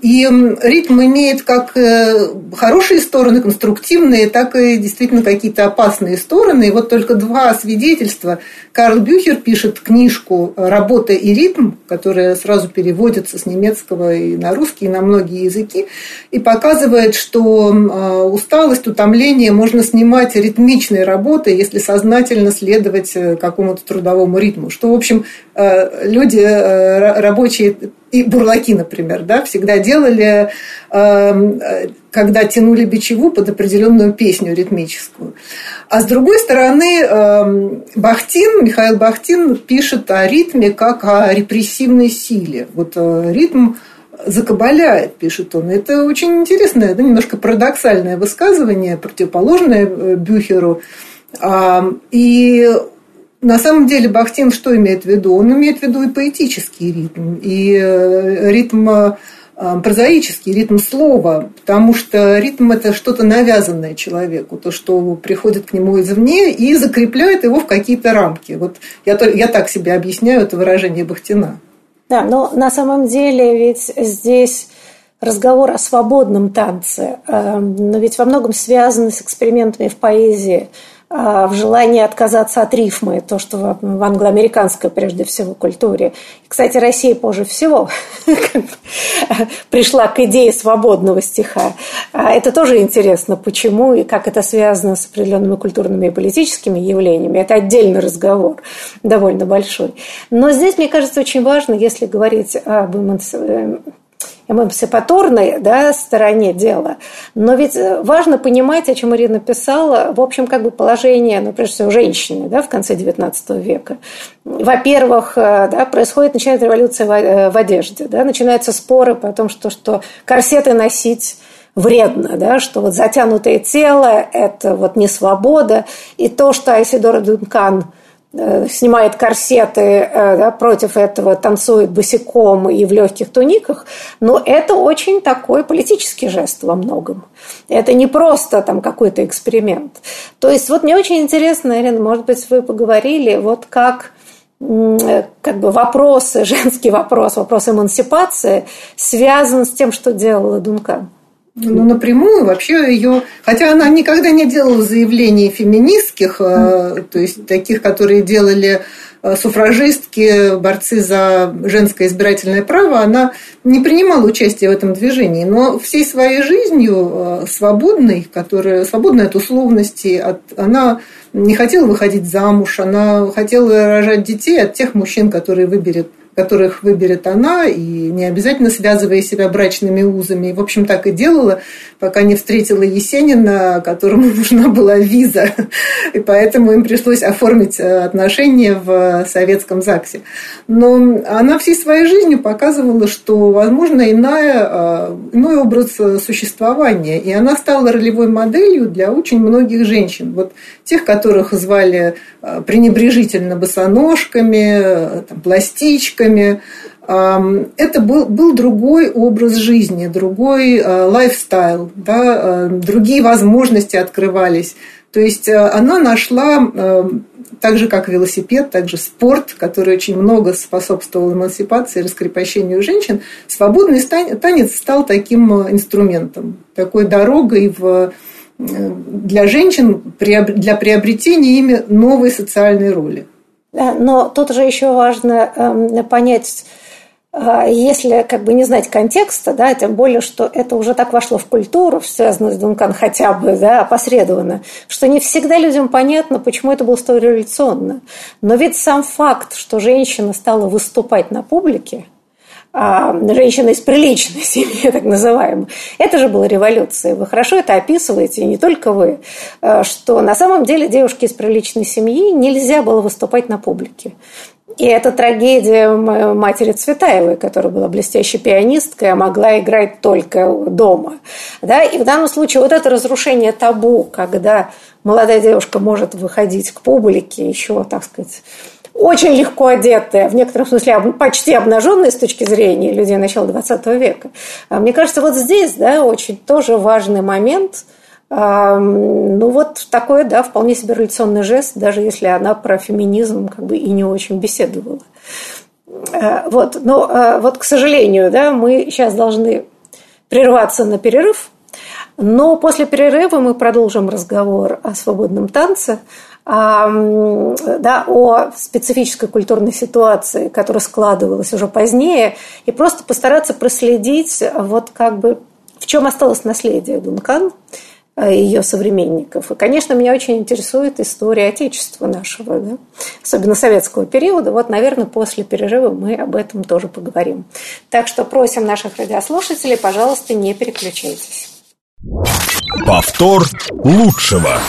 И 0.01 0.25
ритм 0.61 1.01
имеет 1.01 1.41
как 1.41 1.75
э, 1.75 2.29
хорошие 2.55 2.99
стороны, 2.99 3.41
конструктивные, 3.41 4.29
так 4.29 4.55
и 4.55 4.77
действительно 4.77 5.23
какие-то 5.23 5.65
опасные 5.65 6.17
стороны. 6.17 6.67
И 6.67 6.71
вот 6.71 6.89
только 6.89 7.15
два 7.15 7.53
свидетельства. 7.53 8.39
Карл 8.71 8.99
Бюхер 8.99 9.35
пишет 9.35 9.79
книжку 9.79 10.53
«Работа 10.55 11.13
и 11.13 11.33
ритм», 11.33 11.71
которая 11.87 12.35
сразу 12.35 12.69
переводится 12.69 13.37
с 13.37 13.45
немецкого 13.45 14.13
и 14.13 14.37
на 14.37 14.53
русский, 14.53 14.85
и 14.85 14.89
на 14.89 15.01
многие 15.01 15.43
языки, 15.45 15.87
и 16.31 16.39
показывает, 16.39 17.15
что 17.15 17.73
а, 17.73 18.23
усталость, 18.23 18.87
утомление 18.87 19.51
можно 19.51 19.83
снимать 19.83 20.35
ритмичной 20.35 21.03
работой, 21.03 21.55
если 21.57 21.79
сознательно 21.79 22.51
следовать 22.51 23.11
э, 23.15 23.35
какому-то 23.35 23.83
трудовому 23.83 24.37
ритму. 24.37 24.69
Что, 24.69 24.91
в 24.91 24.95
общем, 24.95 25.25
э, 25.55 26.07
люди 26.07 26.39
рабочие 26.99 27.75
и 28.11 28.23
бурлаки, 28.23 28.73
например, 28.73 29.23
да, 29.23 29.43
всегда 29.43 29.77
делали, 29.77 30.49
эм, 30.91 31.61
когда 32.11 32.43
тянули 32.43 32.85
бичеву 32.85 33.31
под 33.31 33.49
определенную 33.49 34.13
песню 34.13 34.53
ритмическую. 34.53 35.33
А 35.89 36.01
с 36.01 36.05
другой 36.05 36.39
стороны, 36.39 37.01
эм, 37.01 37.83
Бахтин, 37.95 38.65
Михаил 38.65 38.97
Бахтин 38.97 39.55
пишет 39.55 40.11
о 40.11 40.27
ритме 40.27 40.71
как 40.71 41.05
о 41.05 41.33
репрессивной 41.33 42.09
силе. 42.09 42.67
Вот 42.73 42.93
э, 42.95 43.31
ритм 43.31 43.73
закабаляет, 44.25 45.15
пишет 45.15 45.55
он. 45.55 45.69
Это 45.69 46.03
очень 46.03 46.41
интересное, 46.41 46.93
да, 46.93 47.01
немножко 47.03 47.37
парадоксальное 47.37 48.17
высказывание, 48.17 48.97
противоположное 48.97 49.85
э, 49.85 50.15
Бюхеру. 50.15 50.81
И 52.11 52.69
на 53.41 53.57
самом 53.57 53.87
деле 53.87 54.07
Бахтин 54.07 54.51
что 54.51 54.75
имеет 54.75 55.03
в 55.03 55.07
виду? 55.07 55.35
Он 55.35 55.51
имеет 55.53 55.79
в 55.79 55.83
виду 55.83 56.03
и 56.03 56.09
поэтический 56.09 56.91
ритм, 56.91 57.35
и 57.41 57.73
э, 57.73 58.51
ритм 58.51 58.89
э, 58.89 59.15
прозаический 59.83 60.53
ритм 60.53 60.77
слова, 60.77 61.49
потому 61.59 61.93
что 61.93 62.39
ритм– 62.39 62.71
это 62.73 62.93
что-то 62.93 63.23
навязанное 63.23 63.93
человеку, 63.95 64.57
то, 64.57 64.71
что 64.71 65.15
приходит 65.15 65.67
к 65.69 65.73
нему 65.73 65.99
извне 65.99 66.51
и 66.51 66.75
закрепляет 66.75 67.43
его 67.43 67.59
в 67.59 67.67
какие-то 67.67 68.13
рамки. 68.13 68.53
Вот 68.53 68.77
я, 69.05 69.17
я 69.29 69.47
так 69.47 69.69
себе 69.69 69.93
объясняю 69.93 70.41
это 70.41 70.57
выражение 70.57 71.05
Бахтина. 71.05 71.59
Да, 72.09 72.23
но 72.23 72.51
на 72.53 72.69
самом 72.69 73.07
деле 73.07 73.57
ведь 73.57 73.91
здесь 73.95 74.67
разговор 75.19 75.71
о 75.71 75.77
свободном 75.77 76.51
танце, 76.51 77.19
эм, 77.27 77.75
но 77.75 77.99
ведь 77.99 78.17
во 78.17 78.25
многом 78.25 78.53
связан 78.53 79.11
с 79.11 79.21
экспериментами 79.21 79.87
в 79.87 79.95
поэзии, 79.95 80.69
в 81.11 81.53
желании 81.53 82.01
отказаться 82.01 82.61
от 82.61 82.73
рифмы, 82.73 83.21
то, 83.21 83.37
что 83.37 83.77
в 83.81 84.03
англоамериканской, 84.03 84.89
прежде 84.89 85.25
всего, 85.25 85.53
культуре. 85.53 86.13
Кстати, 86.47 86.77
Россия 86.77 87.15
позже 87.15 87.43
всего 87.43 87.89
пришла 89.69 90.07
к 90.07 90.19
идее 90.21 90.53
свободного 90.53 91.21
стиха. 91.21 91.73
А 92.13 92.31
это 92.31 92.53
тоже 92.53 92.77
интересно, 92.77 93.35
почему 93.35 93.93
и 93.93 94.03
как 94.03 94.29
это 94.29 94.41
связано 94.41 94.95
с 94.95 95.05
определенными 95.05 95.57
культурными 95.57 96.07
и 96.07 96.11
политическими 96.11 96.79
явлениями. 96.79 97.39
Это 97.39 97.55
отдельный 97.55 97.99
разговор, 97.99 98.61
довольно 99.03 99.45
большой. 99.45 99.93
Но 100.29 100.51
здесь, 100.51 100.77
мне 100.77 100.87
кажется, 100.87 101.19
очень 101.19 101.43
важно, 101.43 101.73
если 101.73 102.05
говорить 102.05 102.55
об 102.63 102.95
эмансипаторной 104.47 105.59
да, 105.59 105.93
стороне 105.93 106.53
дела. 106.53 106.97
Но 107.35 107.55
ведь 107.55 107.75
э, 107.75 108.01
важно 108.01 108.37
понимать, 108.37 108.89
о 108.89 108.95
чем 108.95 109.15
Ирина 109.15 109.39
писала, 109.39 110.13
в 110.13 110.21
общем, 110.21 110.47
как 110.47 110.63
бы 110.63 110.71
положение, 110.71 111.41
ну, 111.41 111.53
прежде 111.53 111.75
всего, 111.75 111.91
женщины 111.91 112.49
да, 112.49 112.61
в 112.61 112.69
конце 112.69 112.95
XIX 112.95 113.59
века. 113.59 113.97
Во-первых, 114.43 115.33
э, 115.37 115.69
да, 115.71 115.85
происходит, 115.85 116.33
начинает 116.33 116.61
революция 116.61 117.07
в 117.07 117.11
э, 117.11 117.47
одежде, 117.47 118.07
да, 118.07 118.23
начинаются 118.23 118.71
споры 118.71 119.15
по 119.15 119.31
тому, 119.31 119.49
что, 119.49 119.69
что 119.69 120.01
корсеты 120.25 120.73
носить 120.73 121.37
вредно, 121.75 122.37
да, 122.37 122.59
что 122.59 122.81
вот 122.81 122.93
затянутое 122.93 123.59
тело– 123.59 124.25
это 124.33 124.75
вот 124.75 124.95
не 124.95 125.07
свобода. 125.07 125.85
И 126.17 126.27
то, 126.27 126.51
что 126.53 126.73
Айсидора 126.73 127.21
Дункан– 127.21 127.85
снимает 128.33 129.17
корсеты, 129.17 129.81
э, 129.81 130.37
да, 130.37 130.51
против 130.51 130.95
этого 130.95 131.35
танцует 131.35 131.89
босиком 131.89 132.69
и 132.69 132.85
в 132.85 132.91
легких 132.93 133.29
туниках, 133.29 133.85
но 134.21 134.41
это 134.43 134.75
очень 134.75 135.21
такой 135.21 135.65
политический 135.65 136.29
жест 136.29 136.63
во 136.63 136.75
многом. 136.75 137.25
Это 137.67 137.93
не 137.93 138.07
просто 138.07 138.61
там 138.61 138.81
какой-то 138.81 139.25
эксперимент. 139.25 139.97
То 140.39 140.49
есть 140.49 140.69
вот 140.69 140.83
мне 140.83 140.95
очень 140.95 141.17
интересно, 141.17 141.81
Ирина, 141.81 141.99
может 141.99 142.25
быть, 142.25 142.49
вы 142.49 142.61
поговорили, 142.61 143.35
вот 143.35 143.65
как 143.69 144.13
э, 144.61 145.23
как 145.41 145.59
бы 145.59 145.71
вопросы, 145.71 146.45
женский 146.45 146.89
вопрос, 146.89 147.35
вопрос 147.35 147.67
эмансипации 147.67 148.65
связан 148.95 149.65
с 149.65 149.71
тем, 149.71 149.91
что 149.91 150.13
делала 150.13 150.61
Дункан. 150.61 151.09
Ну, 151.55 151.83
напрямую 151.83 152.45
вообще 152.45 152.93
ее... 152.93 153.23
Хотя 153.43 153.71
она 153.71 153.89
никогда 153.89 154.31
не 154.31 154.45
делала 154.45 154.83
заявлений 154.83 155.49
феминистских, 155.49 156.39
mm. 156.39 157.03
то 157.11 157.19
есть 157.19 157.45
таких, 157.45 157.81
которые 157.81 158.21
делали 158.21 158.81
э, 159.21 159.35
суфражистки, 159.35 160.55
борцы 160.55 161.01
за 161.01 161.53
женское 161.65 162.07
избирательное 162.07 162.63
право, 162.63 162.99
она 162.99 163.33
не 163.65 163.81
принимала 163.81 164.25
участия 164.25 164.69
в 164.69 164.71
этом 164.71 164.93
движении. 164.93 165.43
Но 165.43 165.77
всей 165.77 166.05
своей 166.05 166.41
жизнью 166.41 167.11
э, 167.13 167.45
свободной, 167.49 168.25
которая 168.33 168.85
свободная 168.85 169.25
от 169.25 169.35
условностей, 169.35 170.21
от, 170.21 170.39
она 170.55 171.01
не 171.33 171.55
хотела 171.55 171.85
выходить 171.85 172.29
замуж, 172.29 172.79
она 172.79 173.29
хотела 173.29 173.87
рожать 173.87 174.23
детей 174.23 174.61
от 174.61 174.73
тех 174.73 174.95
мужчин, 174.95 175.29
которые 175.29 175.67
выберет 175.67 176.07
которых 176.41 176.81
выберет 176.81 177.27
она, 177.27 177.65
и 177.65 177.79
не 177.79 178.25
обязательно 178.25 178.71
связывая 178.71 179.21
себя 179.21 179.47
брачными 179.47 180.01
узами. 180.01 180.47
И, 180.47 180.53
в 180.53 180.59
общем, 180.59 180.85
так 180.85 181.05
и 181.05 181.11
делала, 181.11 181.61
пока 181.99 182.23
не 182.23 182.35
встретила 182.35 182.81
Есенина, 182.81 183.81
которому 183.85 184.25
нужна 184.35 184.69
была 184.69 184.97
виза. 184.97 185.51
И 186.13 186.19
поэтому 186.19 186.71
им 186.71 186.83
пришлось 186.83 187.21
оформить 187.21 187.79
э, 187.79 188.03
отношения 188.03 188.73
в 188.73 189.25
советском 189.27 189.83
ЗАГСе. 189.83 190.21
Но 190.67 191.21
она 191.27 191.59
всей 191.59 191.75
своей 191.75 192.07
жизнью 192.07 192.39
показывала, 192.39 193.07
что 193.07 193.51
возможно 193.51 194.11
иная, 194.11 194.67
э, 194.67 195.15
иной 195.33 195.57
образ 195.57 195.97
существования. 196.25 197.19
И 197.19 197.31
она 197.31 197.55
стала 197.55 197.91
ролевой 197.91 198.29
моделью 198.29 198.89
для 198.89 199.11
очень 199.11 199.39
многих 199.39 199.85
женщин. 199.85 200.33
Вот 200.33 200.53
тех, 200.85 201.05
которых 201.05 201.53
звали 201.53 202.15
э, 202.41 202.61
пренебрежительно 202.65 203.55
босоножками, 203.55 205.21
там, 205.27 205.41
пластичками, 205.41 206.30
девушками. 206.31 206.61
Это 207.77 207.99
был, 207.99 208.25
был 208.25 208.53
другой 208.53 209.09
образ 209.09 209.55
жизни, 209.55 210.07
другой 210.07 210.77
э, 210.77 211.03
лайфстайл, 211.05 211.91
да, 211.95 212.67
э, 212.67 212.69
другие 212.69 213.21
возможности 213.21 213.97
открывались. 213.97 214.75
То 215.11 215.19
есть 215.19 215.49
э, 215.49 215.57
она 215.57 215.99
нашла, 215.99 216.71
так 217.59 217.77
же 217.77 217.87
как 217.87 218.07
велосипед, 218.07 218.71
так 218.71 218.87
же 218.87 218.97
спорт, 218.97 219.55
который 219.57 219.95
очень 219.95 220.15
много 220.15 220.53
способствовал 220.53 221.33
эмансипации, 221.33 222.01
раскрепощению 222.01 222.81
женщин, 222.81 223.21
свободный 223.47 224.01
танец 224.01 224.75
стал 224.75 225.05
таким 225.05 225.51
инструментом, 225.69 226.59
такой 226.75 227.05
дорогой 227.05 227.73
в, 227.77 228.13
для 228.57 229.47
женщин 229.47 230.01
для 230.19 230.75
приобретения 230.75 231.57
ими 231.57 231.83
новой 231.87 232.31
социальной 232.31 232.91
роли. 232.91 233.25
Но 233.73 234.29
тут 234.29 234.51
же 234.51 234.63
еще 234.63 234.91
важно 234.91 235.51
эм, 235.55 236.05
понять, 236.05 236.65
э, 237.31 237.67
если 237.69 238.25
как 238.27 238.43
бы 238.43 238.53
не 238.53 238.65
знать 238.65 238.89
контекста, 238.89 239.53
да, 239.53 239.73
тем 239.73 239.95
более, 239.95 240.19
что 240.19 240.49
это 240.53 240.75
уже 240.75 240.93
так 240.93 241.13
вошло 241.13 241.37
в 241.37 241.45
культуру, 241.45 242.01
связанную 242.01 242.53
с 242.53 242.57
Дункан 242.57 242.93
хотя 242.93 243.31
бы, 243.31 243.55
да, 243.55 243.81
опосредованно, 243.81 244.61
что 244.89 245.07
не 245.07 245.21
всегда 245.21 245.57
людям 245.57 245.87
понятно, 245.87 246.39
почему 246.39 246.73
это 246.73 246.83
было 246.83 246.97
столь 246.97 247.21
революционно. 247.21 248.01
Но 248.41 248.55
ведь 248.55 248.75
сам 248.75 249.03
факт, 249.03 249.55
что 249.55 249.79
женщина 249.79 250.33
стала 250.33 250.67
выступать 250.67 251.31
на 251.31 251.41
публике– 251.41 252.05
женщина 252.73 253.69
из 253.69 253.79
приличной 253.79 254.41
семьи, 254.43 254.89
так 254.89 255.03
называемой. 255.03 255.67
Это 255.97 256.17
же 256.17 256.27
была 256.27 256.47
революция. 256.47 257.15
Вы 257.15 257.25
хорошо 257.25 257.57
это 257.57 257.75
описываете, 257.75 258.41
и 258.41 258.45
не 258.45 258.57
только 258.57 258.91
вы, 258.93 259.19
а, 259.61 259.83
что 259.83 260.21
на 260.21 260.35
самом 260.35 260.63
деле 260.65 260.87
девушке 260.87 261.25
из 261.25 261.33
приличной 261.33 261.85
семьи 261.85 262.31
нельзя 262.31 262.81
было 262.81 263.01
выступать 263.01 263.49
на 263.49 263.57
публике. 263.57 264.13
И 264.77 264.85
это 264.85 265.11
трагедия 265.11 265.89
матери 265.89 266.71
Цветаевой, 266.71 267.35
которая 267.35 267.71
была 267.71 267.87
блестящей 267.87 268.37
пианисткой, 268.37 269.11
а 269.11 269.15
могла 269.15 269.59
играть 269.59 270.01
только 270.01 270.47
дома. 270.47 271.19
Да? 271.61 271.83
И 271.83 271.97
в 271.97 272.03
данном 272.03 272.27
случае 272.27 272.63
вот 272.63 272.71
это 272.71 272.89
разрушение 272.89 273.51
табу, 273.51 274.03
когда 274.03 274.71
молодая 275.03 275.39
девушка 275.39 275.79
может 275.79 276.15
выходить 276.15 276.71
к 276.71 276.81
публике 276.81 277.47
еще, 277.47 277.83
так 277.83 278.03
сказать, 278.03 278.43
очень 278.93 279.33
легко 279.33 279.67
одетые, 279.67 280.29
в 280.29 280.35
некотором 280.35 280.67
смысле 280.67 281.13
почти 281.17 281.53
обнаженные 281.53 282.11
с 282.11 282.15
точки 282.15 282.43
зрения 282.43 282.93
людей 282.93 283.17
начала 283.17 283.47
20 283.47 283.85
века. 283.87 284.29
А 284.69 284.79
мне 284.79 284.93
кажется, 284.93 285.21
вот 285.21 285.35
здесь 285.35 285.73
да, 285.73 286.03
очень 286.03 286.37
тоже 286.37 286.77
важный 286.77 287.21
момент– 287.21 287.85
ну, 288.33 289.49
вот 289.49 289.85
такой, 289.91 290.23
да, 290.23 290.41
вполне 290.41 290.73
себе 290.73 290.93
революционный 290.93 291.43
жест, 291.43 291.73
даже 291.75 291.99
если 291.99 292.27
она 292.27 292.53
про 292.55 292.77
феминизм 292.77 293.49
как 293.49 293.65
бы 293.65 293.75
и 293.75 293.89
не 293.89 294.05
очень 294.05 294.39
беседовала. 294.39 294.99
А, 296.13 296.49
вот, 296.49 296.77
но 296.81 297.09
а, 297.11 297.39
вот, 297.41 297.57
к 297.57 297.65
сожалению, 297.65 298.31
да, 298.31 298.53
мы 298.53 298.87
сейчас 298.89 299.15
должны 299.15 299.65
прерваться 300.29 300.85
на 300.85 300.97
перерыв, 300.97 301.51
но 302.15 302.55
после 302.55 302.85
перерыва 302.85 303.41
мы 303.41 303.53
продолжим 303.53 304.07
разговор 304.07 304.79
о 304.81 304.95
свободном 304.95 305.49
танце, 305.49 305.99
да, 306.45 308.03
о 308.07 308.51
специфической 308.55 309.27
культурной 309.27 309.71
ситуации, 309.71 310.49
которая 310.49 310.81
складывалась 310.81 311.53
уже 311.53 311.67
позднее, 311.67 312.35
и 312.65 312.71
просто 312.71 313.03
постараться 313.03 313.53
проследить, 313.53 314.43
вот 314.55 314.89
как 314.91 315.19
бы 315.19 315.39
в 315.81 315.87
чем 315.87 316.05
осталось 316.05 316.43
наследие 316.43 316.99
Дункан, 316.99 317.51
э, 318.15 318.35
ее 318.35 318.61
современников. 318.61 319.51
И, 319.51 319.55
конечно, 319.55 319.93
меня 319.93 320.13
очень 320.13 320.37
интересует 320.37 320.99
история 320.99 321.47
Отечества 321.47 322.05
нашего, 322.05 322.59
да? 322.59 322.77
особенно 323.23 323.55
советского 323.55 324.05
периода. 324.05 324.51
Вот, 324.51 324.69
наверное, 324.69 325.05
после 325.05 325.43
перерыва 325.43 325.89
мы 325.89 326.13
об 326.15 326.35
этом 326.35 326.63
тоже 326.63 326.87
поговорим. 326.87 327.45
Так 327.89 328.07
что 328.07 328.23
просим 328.23 328.65
наших 328.65 328.97
радиослушателей, 328.97 329.75
пожалуйста, 329.75 330.35
не 330.35 330.53
переключайтесь. 330.53 331.49
Повтор 332.85 333.43
лучшего. 333.71 334.59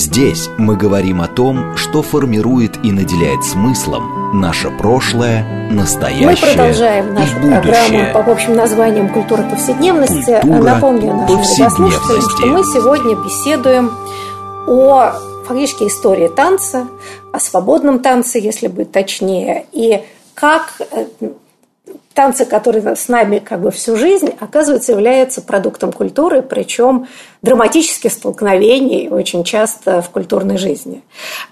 Здесь 0.00 0.48
мы 0.56 0.78
говорим 0.78 1.20
о 1.20 1.28
том, 1.28 1.76
что 1.76 2.00
формирует 2.00 2.82
и 2.82 2.90
наделяет 2.90 3.44
смыслом 3.44 4.40
наше 4.40 4.70
прошлое, 4.70 5.68
настоящее 5.70 6.26
Мы 6.26 6.36
продолжаем 6.36 7.12
нашу 7.12 7.36
программу 7.36 8.10
по 8.14 8.32
общим 8.32 8.54
названиям 8.54 9.10
«Культура 9.10 9.42
повседневности». 9.42 10.40
Культура 10.40 10.62
Напомню 10.62 11.12
нашим 11.12 11.36
радиослушателям, 11.36 12.30
что 12.30 12.46
мы 12.46 12.64
сегодня 12.64 13.14
беседуем 13.22 13.92
о 14.66 15.12
фактически 15.46 15.82
история 15.82 16.30
танца, 16.30 16.88
о 17.30 17.38
свободном 17.38 17.98
танце, 17.98 18.38
если 18.38 18.68
быть 18.68 18.90
точнее, 18.92 19.66
и 19.70 20.02
как 20.32 20.80
э, 20.80 21.08
танцы, 22.14 22.44
которые 22.44 22.96
с 22.96 23.08
нами 23.08 23.38
как 23.38 23.60
бы 23.60 23.70
всю 23.70 23.96
жизнь, 23.96 24.34
оказывается, 24.40 24.92
являются 24.92 25.42
продуктом 25.42 25.92
культуры, 25.92 26.42
причем 26.42 27.06
драматических 27.42 28.12
столкновений 28.12 29.08
очень 29.08 29.44
часто 29.44 30.02
в 30.02 30.10
культурной 30.10 30.58
жизни. 30.58 31.02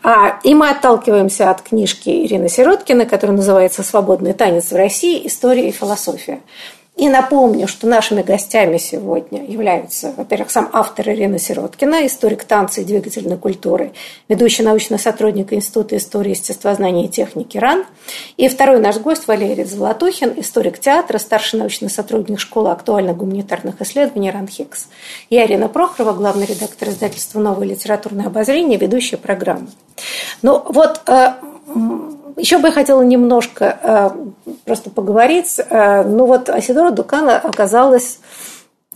А, 0.02 0.38
и 0.42 0.54
мы 0.54 0.70
отталкиваемся 0.70 1.50
от 1.50 1.62
книжки 1.62 2.08
Ирины 2.10 2.48
Сироткиной, 2.48 3.06
которая 3.06 3.36
называется 3.36 3.82
«Свободный 3.82 4.32
танец 4.32 4.72
в 4.72 4.76
России. 4.76 5.26
История 5.26 5.68
и 5.68 5.72
философия». 5.72 6.40
И 6.98 7.08
напомню, 7.08 7.68
что 7.68 7.86
нашими 7.86 8.22
гостями 8.22 8.76
сегодня 8.76 9.44
являются, 9.46 10.12
во-первых, 10.16 10.50
сам 10.50 10.68
автор 10.72 11.08
Ирина 11.08 11.38
Сироткина, 11.38 12.04
историк 12.04 12.42
танца 12.42 12.80
и 12.80 12.84
двигательной 12.84 13.36
культуры, 13.36 13.92
ведущий 14.28 14.64
научный 14.64 14.98
сотрудник 14.98 15.52
Института 15.52 15.96
истории, 15.96 16.30
естествознания 16.30 17.04
и 17.04 17.08
техники 17.08 17.56
РАН. 17.56 17.84
И 18.36 18.48
второй 18.48 18.80
наш 18.80 18.98
гость 18.98 19.28
Валерий 19.28 19.62
Золотухин, 19.62 20.34
историк 20.40 20.80
театра, 20.80 21.18
старший 21.18 21.60
научный 21.60 21.88
сотрудник 21.88 22.40
школы 22.40 22.72
актуальных 22.72 23.16
гуманитарных 23.16 23.80
исследований 23.80 24.32
РАН 24.32 24.48
Хикс. 24.48 24.88
Я 25.30 25.46
Ирина 25.46 25.68
Прохорова, 25.68 26.12
главный 26.12 26.46
редактор 26.46 26.88
издательства 26.88 27.38
«Новое 27.38 27.68
литературное 27.68 28.26
обозрение», 28.26 28.76
ведущая 28.76 29.18
программы. 29.18 29.68
Ну 30.42 30.64
вот 30.68 31.02
э, 31.06 31.34
еще 32.38 32.58
бы 32.58 32.68
я 32.68 32.72
хотела 32.72 33.02
немножко 33.02 33.78
э, 33.82 34.10
просто 34.64 34.90
поговорить. 34.90 35.58
Э, 35.58 36.02
ну 36.04 36.26
вот 36.26 36.48
Асидора 36.48 36.90
Дукана 36.90 37.36
оказалась 37.36 38.20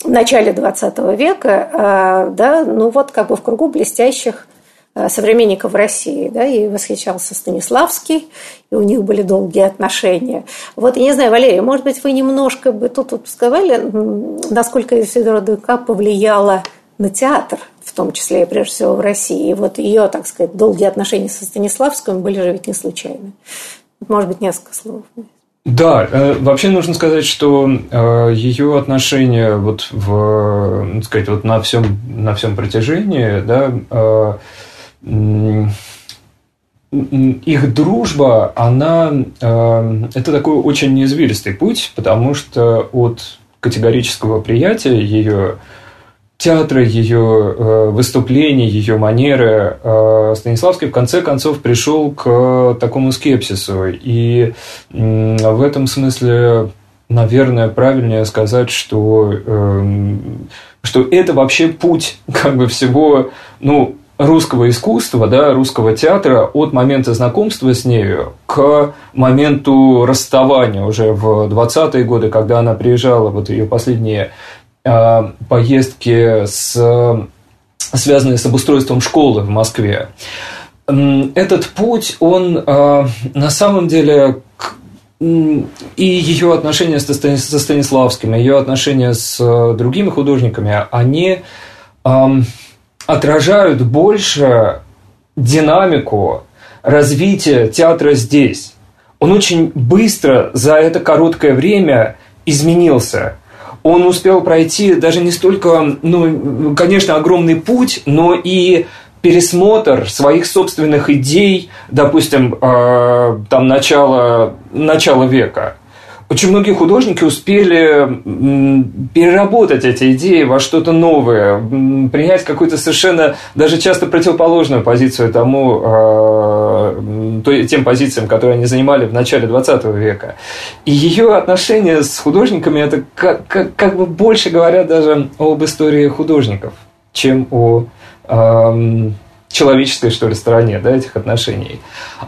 в 0.02 0.10
начале 0.10 0.52
20 0.52 0.98
века, 1.18 1.70
э, 1.72 2.34
да, 2.34 2.64
ну 2.64 2.90
вот 2.90 3.10
как 3.10 3.28
бы 3.28 3.36
в 3.36 3.42
кругу 3.42 3.68
блестящих 3.68 4.46
современников 5.08 5.74
России, 5.74 6.28
да, 6.28 6.44
и 6.44 6.68
восхищался 6.68 7.34
Станиславский, 7.34 8.28
и 8.70 8.74
у 8.74 8.82
них 8.82 9.02
были 9.04 9.22
долгие 9.22 9.62
отношения. 9.62 10.44
Вот, 10.76 10.98
я 10.98 11.04
не 11.04 11.14
знаю, 11.14 11.30
Валерия, 11.30 11.62
может 11.62 11.84
быть, 11.84 12.04
вы 12.04 12.12
немножко 12.12 12.72
бы 12.72 12.90
тут 12.90 13.12
вот 13.12 13.26
сказали, 13.26 13.90
насколько 14.50 15.00
Исидора 15.00 15.40
Дука 15.40 15.78
повлияла 15.78 16.62
на 16.98 17.08
театр, 17.08 17.58
в 17.92 17.94
том 17.94 18.12
числе 18.12 18.42
и 18.42 18.46
прежде 18.46 18.72
всего 18.72 18.96
в 18.96 19.00
России. 19.00 19.50
И 19.50 19.54
вот 19.54 19.78
ее, 19.78 20.08
так 20.08 20.26
сказать, 20.26 20.56
долгие 20.56 20.86
отношения 20.86 21.28
со 21.28 21.44
Станиславским 21.44 22.22
были 22.22 22.40
же 22.40 22.52
ведь 22.52 22.66
не 22.66 22.72
случайны. 22.72 23.32
Может 24.08 24.28
быть, 24.28 24.40
несколько 24.40 24.74
слов. 24.74 25.02
Да, 25.66 26.08
э, 26.10 26.32
вообще 26.40 26.70
нужно 26.70 26.94
сказать, 26.94 27.26
что 27.26 27.70
э, 27.70 28.32
ее 28.34 28.78
отношения 28.78 29.56
вот 29.56 29.88
в, 29.92 30.84
ну, 30.94 31.02
сказать, 31.02 31.28
вот 31.28 31.44
на 31.44 31.60
всем 31.60 32.00
на 32.08 32.34
всем 32.34 32.56
протяжении, 32.56 33.40
да, 33.42 33.72
э, 33.90 35.68
их 36.90 37.74
дружба, 37.74 38.52
она 38.54 39.10
это 39.40 40.30
такой 40.30 40.56
очень 40.56 40.92
неизвилистый 40.92 41.54
путь, 41.54 41.92
потому 41.96 42.34
что 42.34 42.88
от 42.92 43.38
категорического 43.60 44.42
приятия 44.42 45.00
ее 45.00 45.56
театра, 46.42 46.82
ее 46.82 47.54
э, 47.56 47.90
выступлений, 47.90 48.66
ее 48.66 48.96
манеры, 48.96 49.78
э, 49.82 50.34
Станиславский 50.36 50.88
в 50.88 50.90
конце 50.90 51.22
концов 51.22 51.60
пришел 51.60 52.10
к 52.10 52.76
такому 52.80 53.12
скепсису. 53.12 53.86
И 53.88 54.52
в 54.90 55.62
этом 55.62 55.86
смысле, 55.86 56.70
наверное, 57.08 57.68
правильнее 57.68 58.24
сказать, 58.24 58.70
что, 58.70 59.32
эм, 59.32 60.48
что 60.82 61.06
это 61.08 61.32
вообще 61.32 61.68
путь 61.68 62.18
как 62.32 62.56
бы 62.56 62.66
всего, 62.66 63.30
ну, 63.60 63.94
русского 64.18 64.68
искусства, 64.68 65.26
да, 65.28 65.52
русского 65.52 65.96
театра 65.96 66.44
от 66.52 66.72
момента 66.72 67.14
знакомства 67.14 67.72
с 67.72 67.84
нею 67.84 68.34
к 68.46 68.94
моменту 69.14 70.06
расставания 70.06 70.84
уже 70.84 71.12
в 71.12 71.48
20-е 71.48 72.04
годы, 72.04 72.28
когда 72.28 72.58
она 72.58 72.74
приезжала, 72.74 73.30
вот 73.30 73.48
ее 73.48 73.66
последние 73.66 74.30
Э, 74.30 74.61
поездки, 74.84 76.44
с, 76.46 77.26
связанные 77.78 78.38
с 78.38 78.46
обустройством 78.46 79.00
школы 79.00 79.42
в 79.42 79.48
Москве. 79.48 80.08
Этот 80.86 81.68
путь, 81.68 82.16
он 82.18 82.58
э, 82.58 83.06
на 83.34 83.50
самом 83.50 83.86
деле 83.86 84.42
и 85.20 86.04
ее 86.04 86.52
отношения 86.52 86.98
со 86.98 87.14
Станиславским, 87.14 88.34
ее 88.34 88.58
отношения 88.58 89.14
с 89.14 89.38
э, 89.40 89.76
другими 89.76 90.10
художниками, 90.10 90.86
они 90.90 91.42
отражают 93.06 93.80
больше 93.82 94.80
динамику 95.36 96.42
развития 96.82 97.68
театра 97.68 98.14
здесь. 98.14 98.74
Он 99.20 99.30
очень 99.30 99.70
быстро 99.72 100.50
за 100.52 100.74
это 100.74 100.98
короткое 100.98 101.54
время 101.54 102.16
изменился 102.44 103.36
он 103.82 104.06
успел 104.06 104.40
пройти 104.42 104.94
даже 104.94 105.20
не 105.20 105.30
столько, 105.30 105.96
ну, 106.02 106.74
конечно, 106.76 107.16
огромный 107.16 107.56
путь, 107.56 108.02
но 108.06 108.34
и 108.34 108.86
пересмотр 109.22 110.08
своих 110.10 110.46
собственных 110.46 111.08
идей, 111.08 111.70
допустим, 111.90 112.56
э, 112.60 113.38
там 113.48 113.68
начала, 113.68 114.54
начала 114.72 115.24
века. 115.24 115.76
Очень 116.28 116.48
многие 116.50 116.72
художники 116.72 117.24
успели 117.24 118.22
переработать 119.12 119.84
эти 119.84 120.12
идеи 120.12 120.44
во 120.44 120.60
что-то 120.60 120.92
новое, 120.92 121.58
принять 122.08 122.44
какую-то 122.44 122.78
совершенно 122.78 123.36
даже 123.54 123.78
часто 123.78 124.06
противоположную 124.06 124.82
позицию 124.82 125.32
тому, 125.32 125.82
э, 127.44 127.66
тем 127.68 127.84
позициям, 127.84 128.28
которые 128.28 128.54
они 128.54 128.66
занимали 128.66 129.06
в 129.06 129.12
начале 129.12 129.46
20 129.46 129.84
века. 129.92 130.36
И 130.86 130.92
ее 130.92 131.34
отношения 131.34 132.02
с 132.02 132.18
художниками 132.18 132.80
это 132.80 133.04
как, 133.14 133.46
как, 133.46 133.76
как 133.76 133.96
бы 133.96 134.06
больше 134.06 134.50
говорят 134.50 134.86
даже 134.86 135.28
об 135.38 135.62
истории 135.64 136.08
художников, 136.08 136.72
чем 137.12 137.46
о 137.50 137.84
человеческой, 139.52 140.10
что 140.10 140.28
ли, 140.28 140.34
стороне 140.34 140.78
да, 140.78 140.96
этих 140.96 141.16
отношений. 141.16 141.80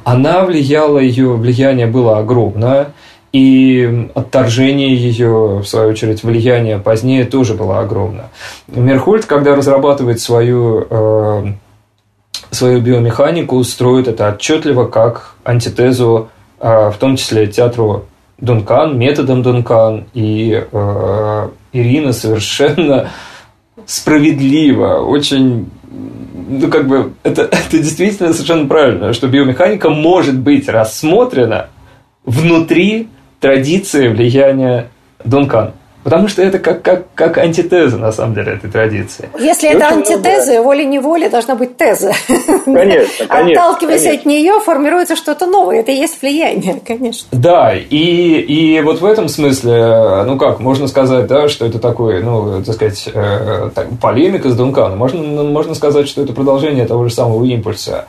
Она 0.05 0.45
влияла, 0.45 0.99
ее 0.99 1.33
влияние 1.33 1.87
было 1.87 2.19
огромное. 2.19 2.89
И 3.35 4.11
отторжение 4.15 4.95
ее, 4.95 5.59
в 5.59 5.65
свою 5.65 5.89
очередь, 5.89 6.23
влияние 6.23 6.79
позднее 6.79 7.25
тоже 7.25 7.55
было 7.55 7.81
огромно. 7.81 8.31
Мерхольд, 8.69 9.25
когда 9.25 9.57
разрабатывает 9.57 10.21
свою, 10.21 10.87
э, 10.89 11.45
свою 12.53 12.81
биомеханику, 12.81 13.65
строит 13.65 14.07
это 14.07 14.29
отчетливо 14.29 14.87
как 14.87 15.35
антитезу, 15.43 16.29
э, 16.61 16.91
в 16.91 16.97
том 17.01 17.17
числе 17.17 17.49
театру 17.49 18.05
Дункан, 18.39 18.97
методом 18.97 19.43
Дункан. 19.43 20.05
И 20.15 20.65
э, 20.71 21.49
Ирина 21.73 22.13
совершенно 22.13 23.11
справедливо, 23.85 25.01
очень 25.01 25.71
ну, 26.49 26.69
как 26.69 26.87
бы, 26.87 27.15
это, 27.25 27.43
это 27.51 27.79
действительно 27.79 28.33
совершенно 28.33 28.69
правильно, 28.69 29.13
что 29.13 29.27
биомеханика 29.27 29.91
может 29.91 30.39
быть 30.39 30.69
рассмотрена 30.69 31.71
внутри 32.25 33.09
традиции 33.45 34.09
влияния 34.09 34.87
Дункан. 35.23 35.73
Потому 36.05 36.29
что 36.29 36.43
это 36.43 36.59
как, 36.59 36.83
как, 36.83 37.07
как 37.15 37.39
антитеза, 37.39 37.97
на 37.97 38.13
самом 38.13 38.35
деле, 38.35 38.53
этой 38.53 38.71
традиции. 38.71 39.31
Если 39.41 39.69
и 39.69 39.71
это 39.71 39.89
антитеза, 39.89 40.53
много... 40.53 40.67
волей-неволей 40.67 41.31
должна 41.31 41.55
быть 41.55 41.79
теза. 41.79 42.13
Конечно, 42.67 43.27
конечно. 43.29 43.63
Отталкиваясь 43.63 44.03
конечно. 44.03 44.21
от 44.21 44.27
нее, 44.27 44.61
формируется 44.61 45.17
что-то 45.17 45.47
новое. 45.47 45.81
Это 45.81 45.93
и 45.93 45.97
есть 45.97 46.21
влияние, 46.21 46.79
конечно. 46.87 47.27
Да, 47.33 47.75
и, 47.75 47.97
и 47.97 48.81
вот 48.83 49.01
в 49.01 49.07
этом 49.07 49.29
смысле, 49.29 50.25
ну 50.27 50.37
как, 50.37 50.61
можно 50.61 50.89
сказать, 50.89 51.27
да, 51.27 51.49
что 51.49 51.65
это 51.65 51.79
такой, 51.79 52.23
ну, 52.23 52.63
так 52.63 52.75
сказать, 52.75 53.09
э, 53.13 53.71
так, 53.75 53.89
полемика 53.99 54.51
с 54.51 54.57
Дунканом. 54.57 54.99
Можно, 54.99 55.43
можно 55.43 55.75
сказать, 55.75 56.07
что 56.07 56.21
это 56.23 56.35
продолжение 56.35 56.85
того 56.85 57.09
же 57.09 57.15
самого 57.15 57.45
импульса. 57.47 58.05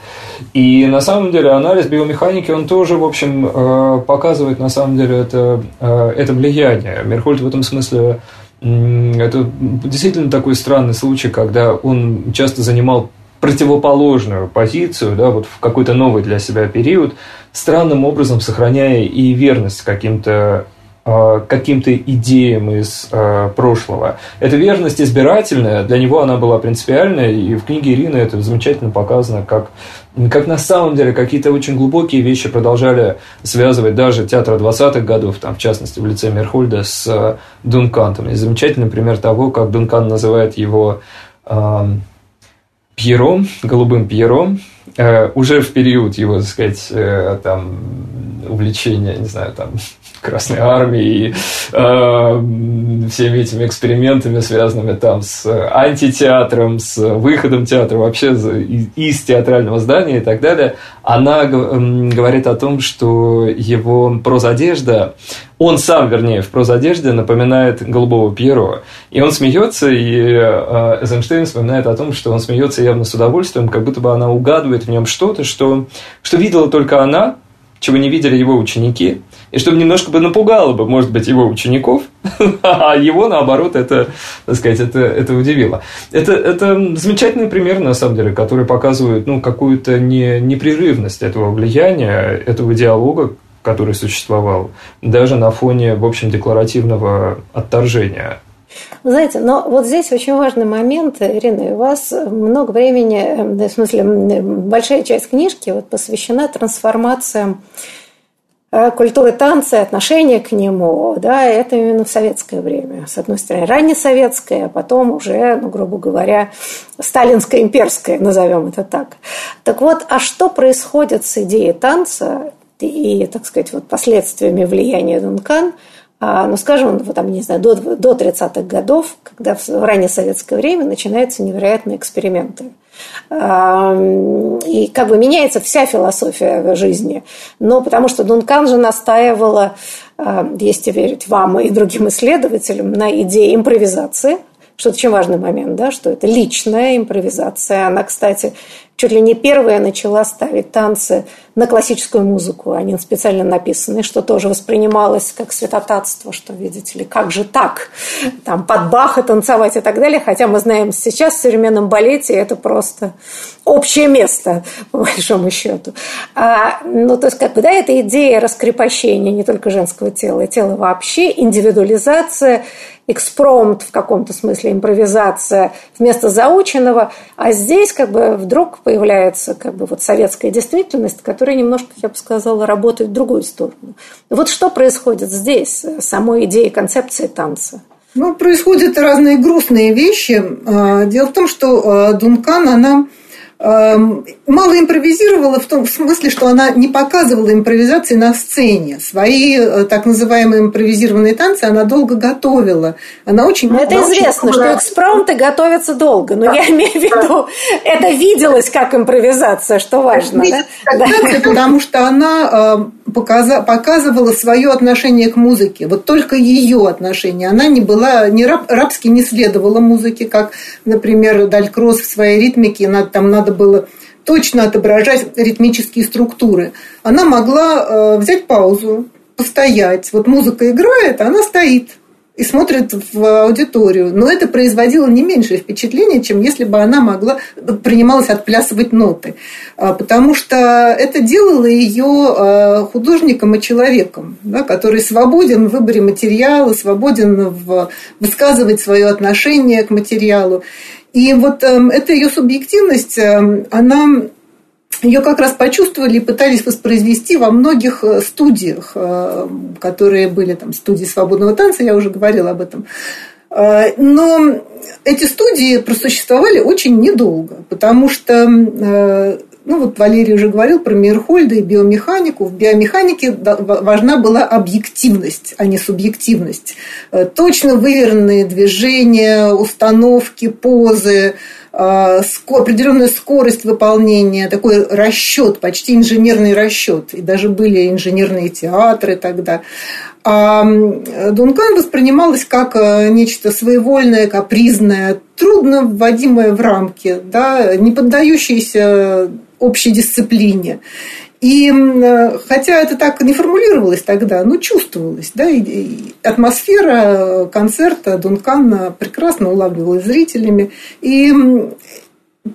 И 0.53 0.85
на 0.85 0.99
самом 0.99 1.31
деле 1.31 1.51
анализ 1.51 1.85
биомеханики, 1.85 2.51
он 2.51 2.67
тоже, 2.67 2.97
в 2.97 3.05
общем, 3.05 3.47
э, 3.47 4.01
показывает, 4.05 4.59
на 4.59 4.67
самом 4.67 4.97
деле, 4.97 5.19
это, 5.19 5.63
э, 5.79 6.13
это 6.17 6.33
влияние. 6.33 7.01
Мерхольд 7.05 7.39
в 7.39 7.47
этом 7.47 7.63
смысле 7.63 7.84
смысле 7.85 8.19
это 8.61 9.49
действительно 9.83 10.31
такой 10.31 10.55
странный 10.55 10.93
случай, 10.93 11.29
когда 11.29 11.73
он 11.73 12.31
часто 12.33 12.63
занимал 12.63 13.11
противоположную 13.39 14.47
позицию, 14.47 15.15
да, 15.15 15.29
вот 15.29 15.45
в 15.45 15.59
какой-то 15.59 15.93
новый 15.93 16.23
для 16.23 16.39
себя 16.39 16.67
период, 16.67 17.13
странным 17.51 18.05
образом 18.05 18.41
сохраняя 18.41 19.03
и 19.03 19.33
верность 19.33 19.81
каким-то 19.81 20.65
а, 21.07 21.41
каким-то 21.41 21.95
идеям 21.95 22.71
из 22.71 23.09
э, 23.11 23.51
прошлого. 23.55 24.17
Эта 24.39 24.55
верность 24.55 24.99
избирательная, 24.99 25.83
для 25.83 25.99
него 25.99 26.23
она 26.23 26.37
была 26.37 26.57
принципиальная, 26.57 27.31
и 27.31 27.53
в 27.53 27.65
книге 27.65 27.93
Ирины 27.93 28.17
это 28.17 28.41
замечательно 28.41 28.89
показано, 28.89 29.43
как, 29.43 29.69
как 30.31 30.47
на 30.47 30.57
самом 30.57 30.95
деле 30.95 31.11
какие-то 31.11 31.51
очень 31.51 31.75
глубокие 31.75 32.21
вещи 32.21 32.49
продолжали 32.49 33.17
связывать 33.43 33.95
даже 33.95 34.25
театр 34.25 34.53
20-х 34.55 35.01
годов, 35.01 35.37
там, 35.37 35.55
в 35.55 35.57
частности, 35.57 35.99
в 35.99 36.05
лице 36.05 36.31
Мерхольда 36.31 36.83
с 36.83 37.05
э, 37.07 37.37
Дункантом. 37.63 38.29
И 38.29 38.35
замечательный 38.35 38.89
пример 38.89 39.17
того, 39.17 39.51
как 39.51 39.71
Дункан 39.71 40.07
называет 40.07 40.57
его 40.57 41.01
э, 41.45 41.87
Пьеро, 42.95 43.43
голубым 43.61 44.07
Пьеро, 44.07 44.57
э, 44.95 45.31
уже 45.35 45.61
в 45.61 45.73
период 45.73 46.17
его, 46.17 46.39
так 46.39 46.47
сказать, 46.47 46.87
э, 46.91 47.37
там, 47.43 47.77
увлечения, 48.47 49.17
не 49.17 49.25
знаю, 49.25 49.53
там, 49.53 49.71
Красной 50.25 50.57
Армии 50.57 51.03
и 51.03 51.33
э, 51.71 53.07
всеми 53.09 53.37
этими 53.39 53.65
экспериментами, 53.65 54.39
связанными 54.39 54.93
там 54.93 55.21
с 55.21 55.45
антитеатром, 55.45 56.79
с 56.79 56.97
выходом 56.97 57.65
театра 57.65 57.97
вообще 57.97 58.33
из 58.33 59.21
театрального 59.21 59.79
здания 59.79 60.17
и 60.17 60.21
так 60.21 60.41
далее, 60.41 60.75
она 61.03 61.45
говорит 61.45 62.47
о 62.47 62.55
том, 62.55 62.79
что 62.79 63.45
его 63.47 64.19
прозодежда, 64.23 65.15
он 65.57 65.77
сам, 65.77 66.09
вернее, 66.09 66.41
в 66.41 66.49
прозодежде 66.49 67.11
напоминает 67.11 67.87
голубого 67.87 68.35
Пьеро. 68.35 68.81
И 69.11 69.21
он 69.21 69.31
смеется, 69.31 69.89
и 69.89 70.33
э, 70.33 71.05
вспоминает 71.45 71.87
о 71.87 71.95
том, 71.95 72.11
что 72.11 72.31
он 72.31 72.39
смеется 72.39 72.83
явно 72.83 73.03
с 73.03 73.13
удовольствием, 73.13 73.69
как 73.69 73.83
будто 73.83 74.01
бы 74.01 74.11
она 74.11 74.31
угадывает 74.31 74.85
в 74.85 74.89
нем 74.89 75.05
что-то, 75.05 75.43
что, 75.43 75.85
что 76.21 76.37
видела 76.37 76.69
только 76.69 77.03
она, 77.03 77.35
чего 77.79 77.97
не 77.97 78.09
видели 78.09 78.35
его 78.35 78.57
ученики, 78.57 79.21
и 79.55 79.57
чтобы 79.57 79.77
немножко 79.77 80.11
бы 80.11 80.19
напугало 80.19 80.73
бы, 80.73 80.85
может 80.85 81.11
быть, 81.11 81.27
его 81.27 81.47
учеников, 81.47 82.03
а 82.61 82.93
его, 82.97 83.29
наоборот, 83.29 83.77
это, 83.77 84.09
так 84.45 84.55
сказать, 84.55 84.81
это, 84.81 84.99
это 84.99 85.33
удивило. 85.33 85.81
Это, 86.11 86.33
это 86.33 86.97
замечательный 86.97 87.47
пример, 87.47 87.79
на 87.79 87.93
самом 87.93 88.17
деле, 88.17 88.33
который 88.33 88.65
показывает 88.65 89.27
ну, 89.27 89.39
какую-то 89.39 89.97
не, 89.97 90.41
непрерывность 90.41 91.21
этого 91.21 91.51
влияния, 91.51 92.43
этого 92.45 92.73
диалога, 92.73 93.33
который 93.61 93.93
существовал, 93.93 94.71
даже 95.01 95.37
на 95.37 95.51
фоне, 95.51 95.95
в 95.95 96.05
общем, 96.05 96.29
декларативного 96.29 97.39
отторжения 97.53 98.39
знаете, 99.03 99.39
но 99.39 99.63
вот 99.69 99.85
здесь 99.85 100.11
очень 100.11 100.35
важный 100.35 100.65
момент, 100.65 101.21
Ирина, 101.21 101.75
у 101.75 101.77
вас 101.77 102.11
много 102.11 102.71
времени, 102.71 103.19
э, 103.19 103.67
в 103.67 103.71
смысле, 103.71 104.03
большая 104.03 105.03
часть 105.03 105.29
книжки 105.29 105.69
вот 105.69 105.87
посвящена 105.89 106.49
трансформациям 106.49 107.61
культуры 108.95 109.31
танца, 109.31 109.81
отношения 109.81 110.39
к 110.39 110.51
нему, 110.51 111.15
да, 111.17 111.45
это 111.45 111.75
именно 111.75 112.03
в 112.03 112.09
советское 112.09 112.61
время. 112.61 113.07
С 113.07 113.17
одной 113.17 113.37
стороны, 113.37 113.65
раннесоветское, 113.65 114.65
а 114.65 114.69
потом 114.69 115.11
уже, 115.11 115.55
ну, 115.55 115.69
грубо 115.69 115.97
говоря, 115.97 116.49
сталинское, 116.99 117.61
имперское, 117.61 118.19
назовем 118.19 118.67
это 118.67 118.83
так. 118.83 119.17
Так 119.63 119.81
вот, 119.81 120.05
а 120.09 120.19
что 120.19 120.49
происходит 120.49 121.25
с 121.25 121.37
идеей 121.37 121.73
танца 121.73 122.51
и, 122.79 123.25
так 123.27 123.45
сказать, 123.45 123.71
вот 123.71 123.87
последствиями 123.87 124.65
влияния 124.65 125.19
Дункан– 125.19 125.73
а, 126.19 126.47
ну, 126.47 126.55
скажем, 126.57 126.97
вот 126.97 127.15
там, 127.15 127.31
не 127.31 127.41
знаю, 127.41 127.61
до, 127.61 127.75
до 127.75 128.13
30-х 128.13 128.61
годов, 128.61 129.17
когда 129.23 129.55
в 129.55 129.67
раннее 129.69 130.09
советское 130.09 130.55
время 130.55 130.85
начинаются 130.85 131.43
невероятные 131.43 131.97
эксперименты. 131.97 132.71
И 133.29 134.87
как 134.93 135.07
бы 135.07 135.17
меняется 135.17 135.59
вся 135.59 135.85
философия 135.85 136.75
жизни. 136.75 137.23
Но 137.59 137.81
потому 137.81 138.07
что 138.07 138.23
Дункан 138.23 138.67
же 138.67 138.77
настаивала, 138.77 139.75
если 140.59 140.91
верить 140.91 141.27
вам 141.27 141.59
и 141.59 141.69
другим 141.69 142.07
исследователям, 142.07 142.91
на 142.91 143.11
идее 143.21 143.55
импровизации– 143.55 144.37
что 144.77 144.89
это 144.89 144.97
очень 144.97 145.09
важный 145.09 145.37
момент, 145.37 145.75
да, 145.75 145.91
что 145.91 146.09
это 146.09 146.27
личная 146.27 146.97
импровизация. 146.97 147.87
Она, 147.87 148.03
кстати, 148.03 148.53
чуть 148.95 149.11
ли 149.11 149.19
не 149.21 149.33
первая 149.33 149.79
начала 149.79 150.23
ставить 150.23 150.71
танцы 150.71 151.25
на 151.55 151.67
классическую 151.67 152.23
музыку, 152.23 152.73
они 152.73 152.97
специально 152.97 153.43
написаны, 153.43 154.03
что 154.03 154.21
тоже 154.21 154.49
воспринималось 154.49 155.33
как 155.35 155.51
святотатство, 155.51 156.33
что, 156.33 156.53
видите 156.53 156.99
ли, 156.99 157.05
как 157.05 157.31
же 157.31 157.43
так, 157.43 157.89
там, 158.43 158.65
под 158.65 158.89
Баха 158.89 159.23
танцевать 159.23 159.77
и 159.77 159.81
так 159.81 159.95
далее, 159.95 160.21
хотя 160.23 160.47
мы 160.47 160.59
знаем 160.59 160.91
сейчас 160.91 161.35
в 161.35 161.41
современном 161.41 161.87
балете 161.89 162.33
это 162.33 162.55
просто 162.55 163.13
общее 163.63 164.07
место, 164.07 164.63
по 164.91 164.99
большому 164.99 165.49
счету. 165.49 165.93
А, 166.33 166.81
ну, 166.85 167.17
то 167.17 167.27
есть, 167.27 167.37
как 167.37 167.53
бы, 167.53 167.61
да, 167.61 167.71
это 167.71 167.99
идея 168.01 168.39
раскрепощения 168.39 169.31
не 169.31 169.43
только 169.43 169.69
женского 169.69 170.11
тела, 170.11 170.41
и 170.41 170.47
тела 170.47 170.75
вообще, 170.75 171.31
индивидуализация, 171.31 172.65
экспромт 173.07 173.83
в 173.83 173.91
каком-то 173.91 174.33
смысле, 174.33 174.71
импровизация 174.71 175.73
вместо 175.97 176.29
заученного, 176.29 177.11
а 177.35 177.51
здесь 177.51 177.93
как 177.93 178.11
бы 178.11 178.35
вдруг 178.35 178.79
появляется 178.85 179.55
как 179.55 179.73
бы 179.73 179.87
вот 179.87 180.03
советская 180.03 180.51
действительность, 180.51 181.23
которая 181.23 181.55
немножко, 181.55 181.87
я 182.03 182.07
бы 182.07 182.15
сказала, 182.15 182.67
работает 182.67 183.09
в 183.09 183.13
другую 183.13 183.41
сторону. 183.41 183.95
Вот 184.29 184.47
что 184.47 184.69
происходит 184.69 185.31
здесь, 185.31 185.83
самой 185.99 186.45
идеей 186.45 186.69
концепции 186.69 187.25
танца? 187.25 187.81
Ну, 188.13 188.35
происходят 188.35 188.95
разные 188.99 189.39
грустные 189.39 189.91
вещи. 189.91 190.41
А, 190.67 191.05
дело 191.05 191.29
в 191.29 191.33
том, 191.33 191.47
что 191.47 191.81
а, 191.83 192.13
Дункан, 192.13 192.69
она 192.69 193.07
мало 193.57 194.77
импровизировала 194.77 195.59
в 195.59 195.65
том 195.65 195.85
в 195.85 195.89
смысле, 195.89 196.29
что 196.29 196.47
она 196.47 196.71
не 196.71 196.89
показывала 196.89 197.53
импровизации 197.53 198.15
на 198.15 198.33
сцене. 198.33 198.99
Свои 198.99 199.57
э, 199.57 199.85
так 199.85 200.05
называемые 200.05 200.61
импровизированные 200.61 201.35
танцы 201.35 201.63
она 201.63 201.85
долго 201.85 202.15
готовила. 202.15 202.95
Она 203.25 203.45
очень 203.47 203.71
но 203.71 203.79
Это 203.79 203.95
известно, 203.95 204.49
очень... 204.49 204.59
что 204.59 204.73
экспромты 204.75 205.35
готовятся 205.35 205.93
долго. 205.93 206.35
Но 206.35 206.45
да. 206.45 206.53
я 206.53 206.69
имею 206.69 206.91
в 206.91 206.95
виду, 206.95 207.47
да. 207.47 207.89
это 207.89 208.09
виделось 208.09 208.69
как 208.69 208.93
импровизация, 208.93 209.79
что 209.79 210.01
важно. 210.01 210.43
Да? 210.49 211.05
Потому 211.43 211.79
что 211.79 212.07
она 212.07 212.87
э, 213.07 213.11
показывала 213.11 214.31
свое 214.33 214.69
отношение 214.69 215.29
к 215.29 215.37
музыке. 215.37 215.87
Вот 215.87 216.05
только 216.05 216.35
ее 216.35 216.87
отношение. 216.87 217.49
Она 217.49 217.67
не 217.67 217.79
была, 217.81 218.27
не 218.29 218.45
раб, 218.45 218.69
рабски 218.69 219.07
не 219.07 219.23
следовала 219.23 219.79
музыке, 219.79 220.25
как, 220.25 220.51
например, 220.83 221.47
Далькросс 221.47 222.01
в 222.01 222.05
своей 222.05 222.41
ритмике. 222.41 222.87
Надо, 222.87 223.07
там 223.07 223.29
надо 223.45 223.53
было 223.53 223.87
точно 224.23 224.63
отображать 224.63 225.27
ритмические 225.35 226.03
структуры. 226.03 226.73
Она 227.03 227.25
могла 227.25 227.85
э, 227.87 228.17
взять 228.17 228.47
паузу, 228.47 229.05
постоять. 229.35 230.11
Вот 230.13 230.25
музыка 230.25 230.71
играет, 230.71 231.21
а 231.21 231.27
она 231.27 231.43
стоит 231.43 231.89
и 232.35 232.43
смотрит 232.43 232.91
в 233.13 233.43
аудиторию. 233.43 234.11
Но 234.13 234.29
это 234.29 234.47
производило 234.47 235.07
не 235.07 235.21
меньшее 235.21 235.59
впечатление, 235.59 236.21
чем 236.21 236.41
если 236.41 236.65
бы 236.65 236.81
она 236.81 236.99
могла 236.99 237.37
принималась 237.83 238.29
отплясывать 238.29 238.91
ноты. 238.91 239.35
А, 239.77 239.93
потому 239.93 240.33
что 240.33 240.57
это 240.97 241.21
делало 241.21 241.65
ее 241.65 242.03
а, 242.05 242.89
художником 242.91 243.55
и 243.55 243.61
человеком, 243.61 244.37
да, 244.43 244.63
который 244.63 245.01
свободен 245.01 245.67
в 245.67 245.71
выборе 245.71 246.01
материала, 246.01 246.73
свободен 246.73 247.49
в 247.49 247.89
высказывать 248.19 248.81
свое 248.81 249.07
отношение 249.07 249.83
к 249.83 249.91
материалу. 249.91 250.63
И 251.15 251.33
вот 251.33 251.63
эм, 251.63 251.91
эта 251.91 252.11
ее 252.11 252.29
субъективность, 252.29 253.17
эм, 253.17 253.65
она 253.71 254.23
ее 255.01 255.21
как 255.21 255.39
раз 255.39 255.53
почувствовали 255.53 256.17
и 256.17 256.19
пытались 256.19 256.65
воспроизвести 256.65 257.37
во 257.37 257.51
многих 257.51 258.03
э, 258.03 258.19
студиях, 258.19 258.91
э, 258.95 259.47
которые 259.79 260.27
были 260.27 260.55
там 260.55 260.73
студии 260.73 261.05
свободного 261.05 261.55
танца, 261.55 261.83
я 261.83 261.95
уже 261.95 262.09
говорила 262.09 262.49
об 262.49 262.59
этом. 262.59 262.85
Э, 263.49 263.93
но 263.95 264.59
эти 265.05 265.23
студии 265.23 265.77
просуществовали 265.77 266.59
очень 266.59 266.99
недолго, 266.99 267.63
потому 267.69 268.09
что, 268.09 269.39
ну 269.65 269.79
вот 269.81 269.99
Валерий 269.99 270.35
уже 270.35 270.49
говорил 270.49 270.79
про 270.79 270.93
Мейерхольда 270.93 271.55
и 271.55 271.61
биомеханику. 271.61 272.45
В 272.45 272.53
биомеханике 272.53 273.31
важна 273.31 274.17
была 274.17 274.43
объективность, 274.43 275.55
а 275.57 275.65
не 275.65 275.77
субъективность. 275.77 276.75
Точно 277.35 277.75
выверенные 277.75 278.45
движения, 278.45 279.51
установки, 279.51 280.47
позы, 280.47 281.35
Э, 281.77 282.21
определенная 282.47 283.09
скорость 283.09 283.65
выполнения, 283.65 284.47
такой 284.47 284.87
расчет, 284.87 285.59
почти 285.59 285.95
инженерный 285.95 286.53
расчет. 286.53 287.13
И 287.13 287.21
даже 287.21 287.49
были 287.49 287.89
инженерные 287.89 288.47
театры 288.47 289.17
тогда. 289.17 289.61
А 290.23 290.63
Дункан 290.63 291.75
воспринималась 291.75 292.45
как 292.45 292.77
э, 292.77 293.09
нечто 293.09 293.51
своевольное, 293.51 294.27
капризное, 294.27 295.19
трудно 295.35 295.81
вводимое 295.83 296.53
в 296.53 296.61
рамки, 296.61 297.19
да, 297.21 297.75
не 297.75 297.91
поддающееся 297.91 299.29
общей 299.59 299.91
дисциплине. 299.91 300.79
И 301.41 301.71
хотя 302.47 302.81
это 302.81 302.95
так 302.97 303.21
не 303.21 303.33
формулировалось 303.33 304.01
тогда, 304.01 304.43
но 304.43 304.57
чувствовалось. 304.57 305.31
Да, 305.35 305.47
и, 305.47 306.13
атмосфера 306.23 307.45
концерта 307.45 308.17
Дункана 308.17 308.95
прекрасно 308.97 309.51
улавливалась 309.51 310.05
зрителями. 310.05 310.71
И 311.01 311.31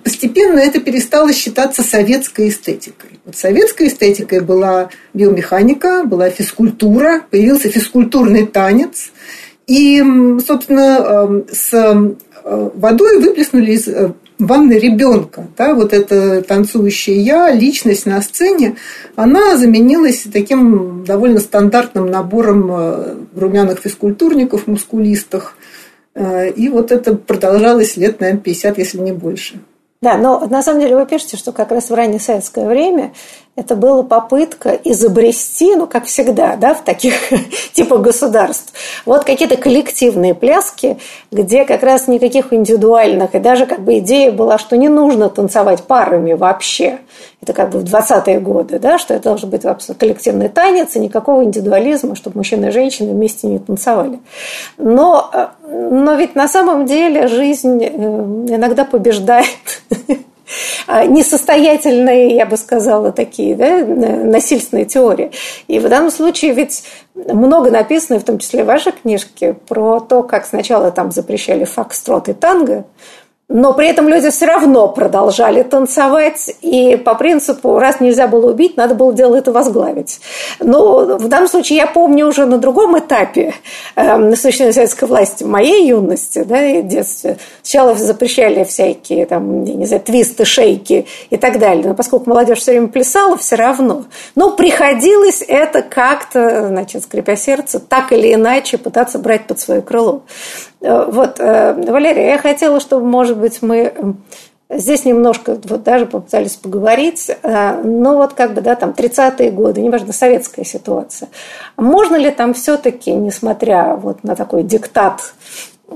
постепенно 0.03 0.59
это 0.59 0.79
перестало 0.79 1.31
считаться 1.31 1.83
советской 1.83 2.49
эстетикой. 2.49 3.19
Вот 3.23 3.37
советской 3.37 3.87
эстетикой 3.87 4.41
была 4.41 4.89
биомеханика, 5.13 6.03
была 6.03 6.29
физкультура, 6.29 7.21
появился 7.29 7.69
физкультурный 7.69 8.45
танец. 8.45 9.11
И, 9.67 10.03
собственно, 10.45 11.43
с 11.49 11.71
э, 11.73 12.69
водой 12.75 13.21
выплеснули 13.21 13.71
из 13.71 13.87
ванны 14.41 14.73
ребенка. 14.73 15.47
Да, 15.57 15.73
вот 15.73 15.93
эта 15.93 16.41
танцующая 16.41 17.15
я, 17.15 17.51
личность 17.51 18.05
на 18.05 18.21
сцене, 18.21 18.75
она 19.15 19.57
заменилась 19.57 20.25
таким 20.31 21.05
довольно 21.05 21.39
стандартным 21.39 22.07
набором 22.07 22.69
э, 22.71 23.15
румяных 23.35 23.79
физкультурников, 23.79 24.67
мускулистых. 24.67 25.55
Э, 26.15 26.49
и 26.49 26.69
вот 26.69 26.91
это 26.91 27.15
продолжалось 27.15 27.97
лет, 27.97 28.19
наверное, 28.19 28.41
50, 28.41 28.77
если 28.77 28.97
не 28.97 29.11
больше. 29.11 29.61
Да, 30.01 30.17
но 30.17 30.39
на 30.47 30.63
самом 30.63 30.81
деле 30.81 30.95
вы 30.95 31.05
пишете, 31.05 31.37
что 31.37 31.51
как 31.51 31.71
раз 31.71 31.91
в 31.91 31.93
раннее 31.93 32.19
советское 32.19 32.67
время 32.67 33.13
это 33.57 33.75
была 33.75 34.03
попытка 34.03 34.79
изобрести, 34.83 35.75
ну, 35.75 35.85
как 35.85 36.05
всегда, 36.05 36.55
да, 36.55 36.73
в 36.73 36.83
таких 36.83 37.13
типа 37.73 37.97
государств, 37.97 38.73
вот 39.05 39.25
какие-то 39.25 39.57
коллективные 39.57 40.33
пляски, 40.33 40.97
где 41.31 41.65
как 41.65 41.83
раз 41.83 42.07
никаких 42.07 42.53
индивидуальных, 42.53 43.35
и 43.35 43.39
даже 43.39 43.65
как 43.65 43.81
бы 43.81 43.99
идея 43.99 44.31
была, 44.31 44.57
что 44.57 44.77
не 44.77 44.87
нужно 44.87 45.29
танцевать 45.29 45.83
парами 45.83 46.33
вообще. 46.33 46.99
Это 47.41 47.53
как 47.53 47.71
бы 47.71 47.79
в 47.79 47.83
20-е 47.83 48.39
годы, 48.39 48.79
да, 48.79 48.97
что 48.97 49.15
это 49.15 49.25
должен 49.25 49.49
быть 49.49 49.63
коллективный 49.97 50.47
танец, 50.47 50.95
и 50.95 50.99
никакого 50.99 51.43
индивидуализма, 51.43 52.15
чтобы 52.15 52.37
мужчины 52.37 52.67
и 52.67 52.71
женщины 52.71 53.11
вместе 53.11 53.47
не 53.47 53.59
танцевали. 53.59 54.19
Но, 54.77 55.29
э, 55.33 55.47
но 55.67 56.13
ведь 56.15 56.35
на 56.35 56.47
самом 56.47 56.85
деле 56.85 57.27
жизнь 57.27 57.83
э, 57.83 57.87
иногда 57.89 58.85
побеждает 58.85 59.45
несостоятельные, 60.87 62.35
я 62.35 62.45
бы 62.45 62.57
сказала, 62.57 63.11
такие 63.11 63.55
да, 63.55 63.79
насильственные 63.79 64.85
теории. 64.85 65.31
И 65.67 65.79
в 65.79 65.87
данном 65.89 66.11
случае 66.11 66.53
ведь 66.53 66.83
много 67.15 67.71
написано, 67.71 68.19
в 68.19 68.23
том 68.23 68.39
числе 68.39 68.63
в 68.63 68.67
вашей 68.67 68.91
книжке, 68.91 69.53
про 69.67 69.99
то, 69.99 70.23
как 70.23 70.45
сначала 70.45 70.91
там 70.91 71.11
запрещали 71.11 71.65
фокстрот 71.65 72.29
и 72.29 72.33
танго, 72.33 72.85
но 73.53 73.73
при 73.73 73.87
этом 73.87 74.07
люди 74.07 74.29
все 74.29 74.45
равно 74.45 74.87
продолжали 74.87 75.61
танцевать, 75.63 76.51
и 76.61 76.95
по 76.95 77.15
принципу, 77.15 77.79
раз 77.79 77.99
нельзя 77.99 78.27
было 78.27 78.51
убить, 78.51 78.77
надо 78.77 78.95
было 78.95 79.13
дело 79.13 79.35
это 79.35 79.51
возглавить. 79.51 80.21
Но 80.59 81.17
в 81.17 81.27
данном 81.27 81.49
случае 81.49 81.79
я 81.79 81.87
помню 81.87 82.27
уже 82.27 82.45
на 82.45 82.57
другом 82.57 82.97
этапе 82.97 83.53
э, 83.95 84.17
насущной 84.17 84.71
советской 84.71 85.05
власти, 85.05 85.43
в 85.43 85.47
моей 85.47 85.87
юности 85.87 86.43
да, 86.43 86.65
и 86.65 86.81
детстве. 86.81 87.37
Сначала 87.61 87.95
запрещали 87.95 88.63
всякие, 88.63 89.25
там, 89.25 89.63
не 89.63 89.85
знаю, 89.85 90.01
твисты, 90.01 90.45
шейки 90.45 91.05
и 91.29 91.37
так 91.37 91.59
далее. 91.59 91.83
Но 91.87 91.93
поскольку 91.93 92.29
молодежь 92.29 92.59
все 92.59 92.71
время 92.71 92.87
плясала, 92.87 93.37
все 93.37 93.55
равно. 93.57 94.05
Но 94.35 94.51
приходилось 94.51 95.43
это 95.45 95.81
как-то, 95.81 96.67
значит, 96.69 97.03
скрипя 97.03 97.35
сердце, 97.35 97.79
так 97.79 98.13
или 98.13 98.33
иначе 98.33 98.77
пытаться 98.77 99.19
брать 99.19 99.45
под 99.45 99.59
свое 99.59 99.81
крыло. 99.81 100.21
Э, 100.81 101.05
вот, 101.07 101.39
э, 101.39 101.73
Валерия, 101.73 102.29
я 102.29 102.37
хотела, 102.37 102.79
чтобы, 102.79 103.05
может 103.05 103.37
быть, 103.41 103.61
мы 103.61 104.15
здесь 104.69 105.05
немножко 105.05 105.57
вот 105.65 105.83
даже 105.83 106.05
попытались 106.05 106.55
поговорить, 106.55 107.29
э, 107.29 107.81
но 107.83 108.17
вот 108.17 108.33
как 108.33 108.53
бы, 108.53 108.61
да, 108.61 108.75
там 108.75 108.91
30-е 108.91 109.51
годы, 109.51 109.81
неважно, 109.81 110.13
советская 110.13 110.65
ситуация. 110.65 111.29
Можно 111.77 112.15
ли 112.15 112.31
там 112.31 112.53
все-таки, 112.53 113.11
несмотря 113.11 113.95
вот 113.95 114.23
на 114.23 114.35
такой 114.35 114.63
диктат 114.63 115.33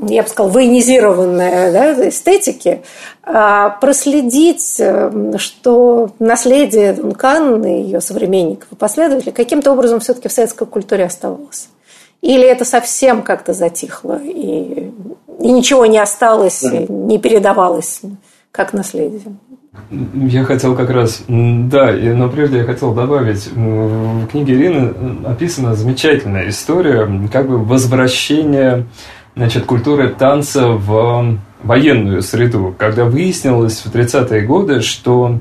я 0.01 0.23
бы 0.23 0.29
сказала, 0.29 0.51
военизированной 0.51 1.71
да, 1.71 2.09
эстетики, 2.09 2.81
проследить, 3.23 4.81
что 5.37 6.09
наследие 6.19 6.93
Дункан 6.93 7.63
и 7.65 7.81
ее 7.81 8.01
современников 8.01 8.71
и 8.71 8.75
последователей 8.75 9.31
каким-то 9.31 9.71
образом 9.71 9.99
все-таки 9.99 10.27
в 10.27 10.33
советской 10.33 10.67
культуре 10.67 11.05
оставалось. 11.05 11.69
Или 12.21 12.45
это 12.45 12.65
совсем 12.65 13.21
как-то 13.21 13.53
затихло, 13.53 14.19
и, 14.21 14.91
и 15.39 15.51
ничего 15.51 15.85
не 15.85 15.99
осталось, 15.99 16.61
да. 16.61 16.85
не 16.87 17.17
передавалось 17.19 18.01
как 18.55 18.73
наследие? 18.73 19.21
Я 20.13 20.45
хотел 20.45 20.75
как 20.75 20.89
раз, 20.89 21.23
да, 21.27 21.91
но 21.91 22.29
прежде 22.29 22.59
я 22.59 22.63
хотел 22.63 22.93
добавить, 22.93 23.47
в 23.53 24.27
книге 24.27 24.53
Ирины 24.53 24.93
описана 25.25 25.75
замечательная 25.75 26.47
история, 26.47 27.09
как 27.31 27.49
бы 27.49 27.57
возвращение 27.57 28.85
значит, 29.35 29.65
культуры 29.65 30.09
танца 30.09 30.69
в 30.69 31.37
военную 31.63 32.21
среду, 32.21 32.73
когда 32.77 33.03
выяснилось 33.03 33.81
в 33.81 33.93
30-е 33.93 34.41
годы, 34.43 34.79
что 34.79 35.39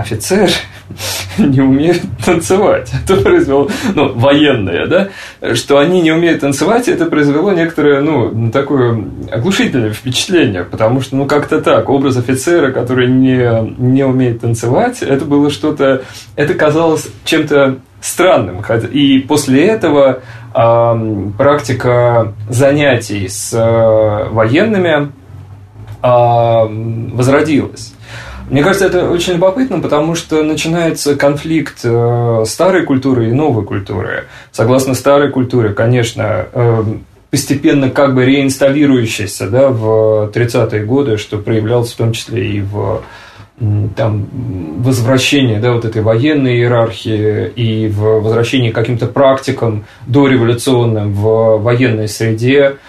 офицер 0.00 0.50
не 1.38 1.60
умеют 1.60 2.02
танцевать. 2.24 2.92
Это 3.04 3.20
произвело, 3.20 3.68
ну, 3.94 4.12
военные, 4.14 4.86
да, 4.86 5.08
что 5.54 5.78
они 5.78 6.00
не 6.00 6.12
умеют 6.12 6.40
танцевать, 6.40 6.88
это 6.88 7.06
произвело 7.06 7.52
некоторое, 7.52 8.00
ну, 8.00 8.50
такое 8.50 9.04
оглушительное 9.30 9.92
впечатление, 9.92 10.64
потому 10.64 11.00
что, 11.00 11.16
ну, 11.16 11.26
как-то 11.26 11.60
так, 11.60 11.88
образ 11.88 12.16
офицера, 12.16 12.72
который 12.72 13.08
не, 13.08 13.74
не 13.78 14.04
умеет 14.04 14.40
танцевать, 14.40 15.02
это 15.02 15.24
было 15.24 15.50
что-то, 15.50 16.02
это 16.36 16.54
казалось 16.54 17.08
чем-то 17.24 17.78
странным. 18.00 18.62
И 18.92 19.18
после 19.20 19.66
этого 19.66 20.20
э, 20.54 21.30
практика 21.36 22.34
занятий 22.48 23.28
с 23.28 23.52
э, 23.52 24.28
военными 24.30 25.12
э, 26.02 27.14
возродилась. 27.14 27.94
Мне 28.50 28.62
кажется, 28.62 28.86
это 28.86 29.10
очень 29.10 29.34
любопытно, 29.34 29.80
потому 29.80 30.14
что 30.14 30.42
начинается 30.42 31.16
конфликт 31.16 31.80
э, 31.84 32.44
старой 32.46 32.84
культуры 32.84 33.28
и 33.28 33.32
новой 33.32 33.64
культуры. 33.64 34.24
Согласно 34.52 34.94
старой 34.94 35.30
культуре, 35.30 35.70
конечно, 35.70 36.46
э, 36.52 36.84
постепенно 37.30 37.90
как 37.90 38.14
бы 38.14 38.24
реинсталирующийся 38.24 39.50
да, 39.50 39.68
в 39.68 40.30
30-е 40.34 40.84
годы, 40.84 41.18
что 41.18 41.36
проявлялось 41.36 41.92
в 41.92 41.96
том 41.96 42.12
числе 42.12 42.48
и 42.48 42.60
в 42.60 43.02
там, 43.96 44.28
возвращении 44.78 45.58
да, 45.58 45.72
вот 45.72 45.84
этой 45.84 46.00
военной 46.00 46.58
иерархии 46.58 47.48
и 47.48 47.88
в 47.88 48.20
возвращении 48.20 48.70
к 48.70 48.74
каким-то 48.74 49.08
практикам 49.08 49.84
дореволюционным 50.06 51.12
в 51.12 51.58
военной 51.58 52.08
среде– 52.08 52.76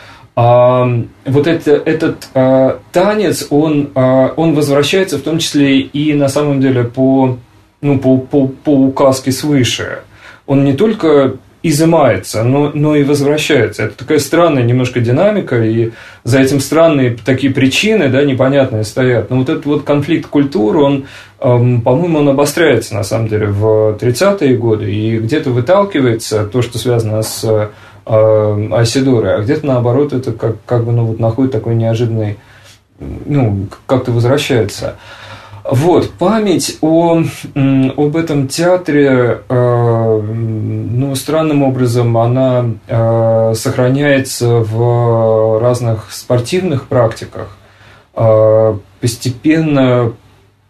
вот 1.26 1.48
это, 1.48 1.72
этот 1.72 2.30
а, 2.34 2.80
танец, 2.92 3.48
он, 3.50 3.90
а, 3.96 4.34
он 4.38 4.54
возвращается 4.54 5.18
в 5.18 5.22
том 5.22 5.40
числе 5.40 5.80
и 5.82 6.14
на 6.14 6.30
самом 6.30 6.62
деле 6.62 6.86
по, 6.86 7.38
ну, 7.82 8.00
по, 8.00 8.18
по, 8.18 8.48
по 8.48 8.70
указке 8.70 9.32
свыше. 9.32 10.00
Он 10.46 10.64
не 10.64 10.74
только 10.74 11.36
изымается, 11.62 12.44
но, 12.44 12.72
но 12.74 12.96
и 12.96 13.04
возвращается. 13.04 13.84
Это 13.84 13.98
такая 13.98 14.20
странная 14.20 14.64
немножко 14.64 15.02
динамика, 15.02 15.62
и 15.62 15.92
за 16.24 16.40
этим 16.40 16.62
странные 16.62 17.18
такие 17.26 17.54
причины, 17.54 18.08
да, 18.08 18.24
непонятные 18.24 18.86
стоят. 18.86 19.30
Но 19.30 19.38
вот 19.38 19.50
этот 19.50 19.66
вот 19.66 19.84
конфликт 19.84 20.28
культур, 20.28 20.78
он, 20.78 21.06
эм, 21.42 21.82
по-моему, 21.82 22.20
он 22.20 22.30
обостряется, 22.30 22.96
на 22.96 23.04
самом 23.04 23.28
деле, 23.28 23.48
в 23.48 23.98
30-е 24.00 24.56
годы, 24.56 24.90
и 24.90 25.18
где-то 25.18 25.50
выталкивается 25.50 26.46
то, 26.46 26.62
что 26.62 26.78
связано 26.78 27.24
с 27.24 27.70
э, 28.10 28.70
Айсидоры, 28.74 29.30
а 29.30 29.42
где-то 29.42 29.66
наоборот 29.66 30.12
это 30.12 30.34
как, 30.34 30.58
как 30.66 30.84
бы 30.84 30.92
ну, 30.92 31.06
вот 31.06 31.20
находит 31.20 31.52
такой 31.52 31.76
неожиданный, 31.76 32.38
ну, 33.00 33.68
как-то 33.86 34.12
возвращается. 34.12 34.96
Вот, 35.64 36.10
память 36.12 36.78
о, 36.82 37.22
об 37.56 38.16
этом 38.16 38.48
театре, 38.48 39.42
э, 39.48 40.22
ну, 40.22 41.16
странным 41.16 41.64
образом, 41.64 42.18
она 42.18 42.66
э, 42.88 43.54
сохраняется 43.56 44.48
в 44.60 45.60
разных 45.62 46.12
спортивных 46.12 46.88
практиках. 46.88 47.56
Постепенно 49.00 50.12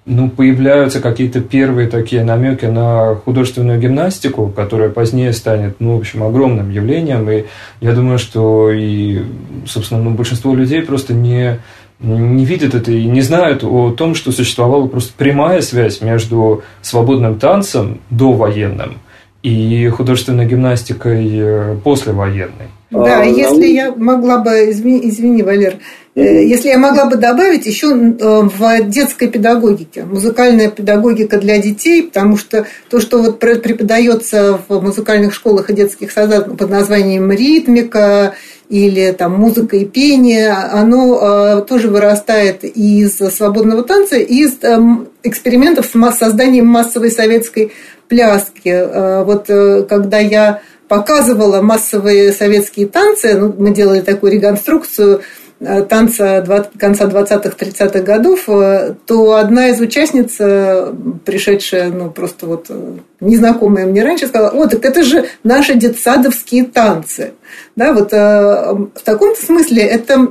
ну, 0.10 0.28
появляются 0.28 1.01
какие-то 1.01 1.39
первые 1.39 1.88
такие 1.88 2.24
намеки 2.24 2.66
на 2.66 3.16
художественную 3.24 3.80
гимнастику, 3.80 4.47
которая 4.47 4.89
позднее 4.89 5.32
станет, 5.34 5.76
ну, 5.80 5.95
в 5.95 5.99
общем, 5.99 6.24
огромным 6.24 6.72
явлением. 6.72 7.30
И 7.30 7.45
я 7.80 7.93
думаю, 7.93 8.18
что 8.18 8.72
и, 8.72 9.22
собственно, 9.68 10.01
ну, 10.01 10.12
большинство 10.12 10.55
людей 10.55 10.82
просто 10.82 11.14
не, 11.14 11.60
не 11.99 12.43
видят 12.43 12.74
это 12.74 12.91
и 12.91 13.05
не 13.05 13.22
знают 13.22 13.64
о 13.64 13.91
том, 13.91 14.16
что 14.16 14.32
существовала 14.32 14.88
просто 14.88 15.14
прямая 15.16 15.62
связь 15.62 16.01
между 16.01 16.64
свободным 16.82 17.38
танцем 17.38 17.99
довоенным 18.10 18.95
и 19.43 19.88
художественной 19.89 20.47
гимнастикой 20.47 21.30
э, 21.32 21.78
послевоенной. 21.84 22.78
Да, 22.92 23.22
а, 23.22 23.24
если 23.24 23.68
я 23.68 23.92
могла 23.92 24.40
бы, 24.40 24.72
извини, 24.72 25.08
извини 25.10 25.44
Валер, 25.44 25.76
Э, 26.20 26.44
если 26.44 26.70
я 26.70 26.78
могла 26.78 27.06
бы 27.06 27.16
добавить 27.16 27.66
еще 27.66 27.88
э, 27.88 28.42
в 28.42 28.90
детской 28.90 29.28
педагогике, 29.30 30.04
музыкальная 30.04 30.70
педагогика 30.70 31.38
для 31.38 31.60
детей, 31.60 32.04
потому 32.04 32.36
что 32.38 32.66
то, 32.90 33.00
что 33.00 33.22
вот 33.22 33.40
преподается 33.40 34.60
в 34.68 34.82
музыкальных 34.82 35.34
школах 35.34 35.70
и 35.70 35.74
детских 35.74 36.12
садах 36.12 36.58
под 36.58 36.70
названием 36.70 37.32
ритмика 37.32 38.34
или 38.70 39.12
там 39.12 39.34
музыка 39.34 39.78
и 39.78 39.86
пение, 39.86 40.52
оно 40.52 41.20
э, 41.22 41.62
тоже 41.62 41.88
вырастает 41.88 42.64
из 42.64 43.18
свободного 43.18 43.84
танца, 43.84 44.18
из 44.18 44.58
экспериментов 45.24 45.86
с 45.86 46.18
созданием 46.18 46.68
массовой 46.68 47.12
советской 47.12 47.72
пляски. 48.08 49.24
Вот 49.24 49.46
когда 49.88 50.18
я 50.18 50.62
показывала 50.90 51.62
массовые 51.62 52.34
советские 52.34 52.88
танцы, 52.88 53.36
ну, 53.36 53.54
мы 53.58 53.72
делали 53.72 54.02
такую 54.02 54.34
реконструкцию 54.34 55.22
э, 55.60 55.84
танца 55.84 56.44
конца 56.80 57.06
20-30-х 57.06 58.02
годов, 58.02 58.50
э, 58.50 58.96
то 59.06 59.36
одна 59.36 59.70
из 59.70 59.80
участниц, 59.80 60.36
пришедшая, 61.26 61.92
ну, 61.92 62.10
просто 62.10 62.48
вот 62.48 62.72
незнакомая 63.20 63.86
мне 63.86 64.04
раньше, 64.04 64.28
сказала, 64.28 64.50
о, 64.50 64.66
так 64.66 64.84
это 64.84 65.04
же 65.04 65.26
наши 65.44 65.76
детсадовские 65.76 66.66
танцы. 66.66 67.34
Да, 67.76 67.94
вот 67.94 68.12
в 68.12 69.04
таком 69.04 69.36
смысле 69.36 69.84
это 69.84 70.28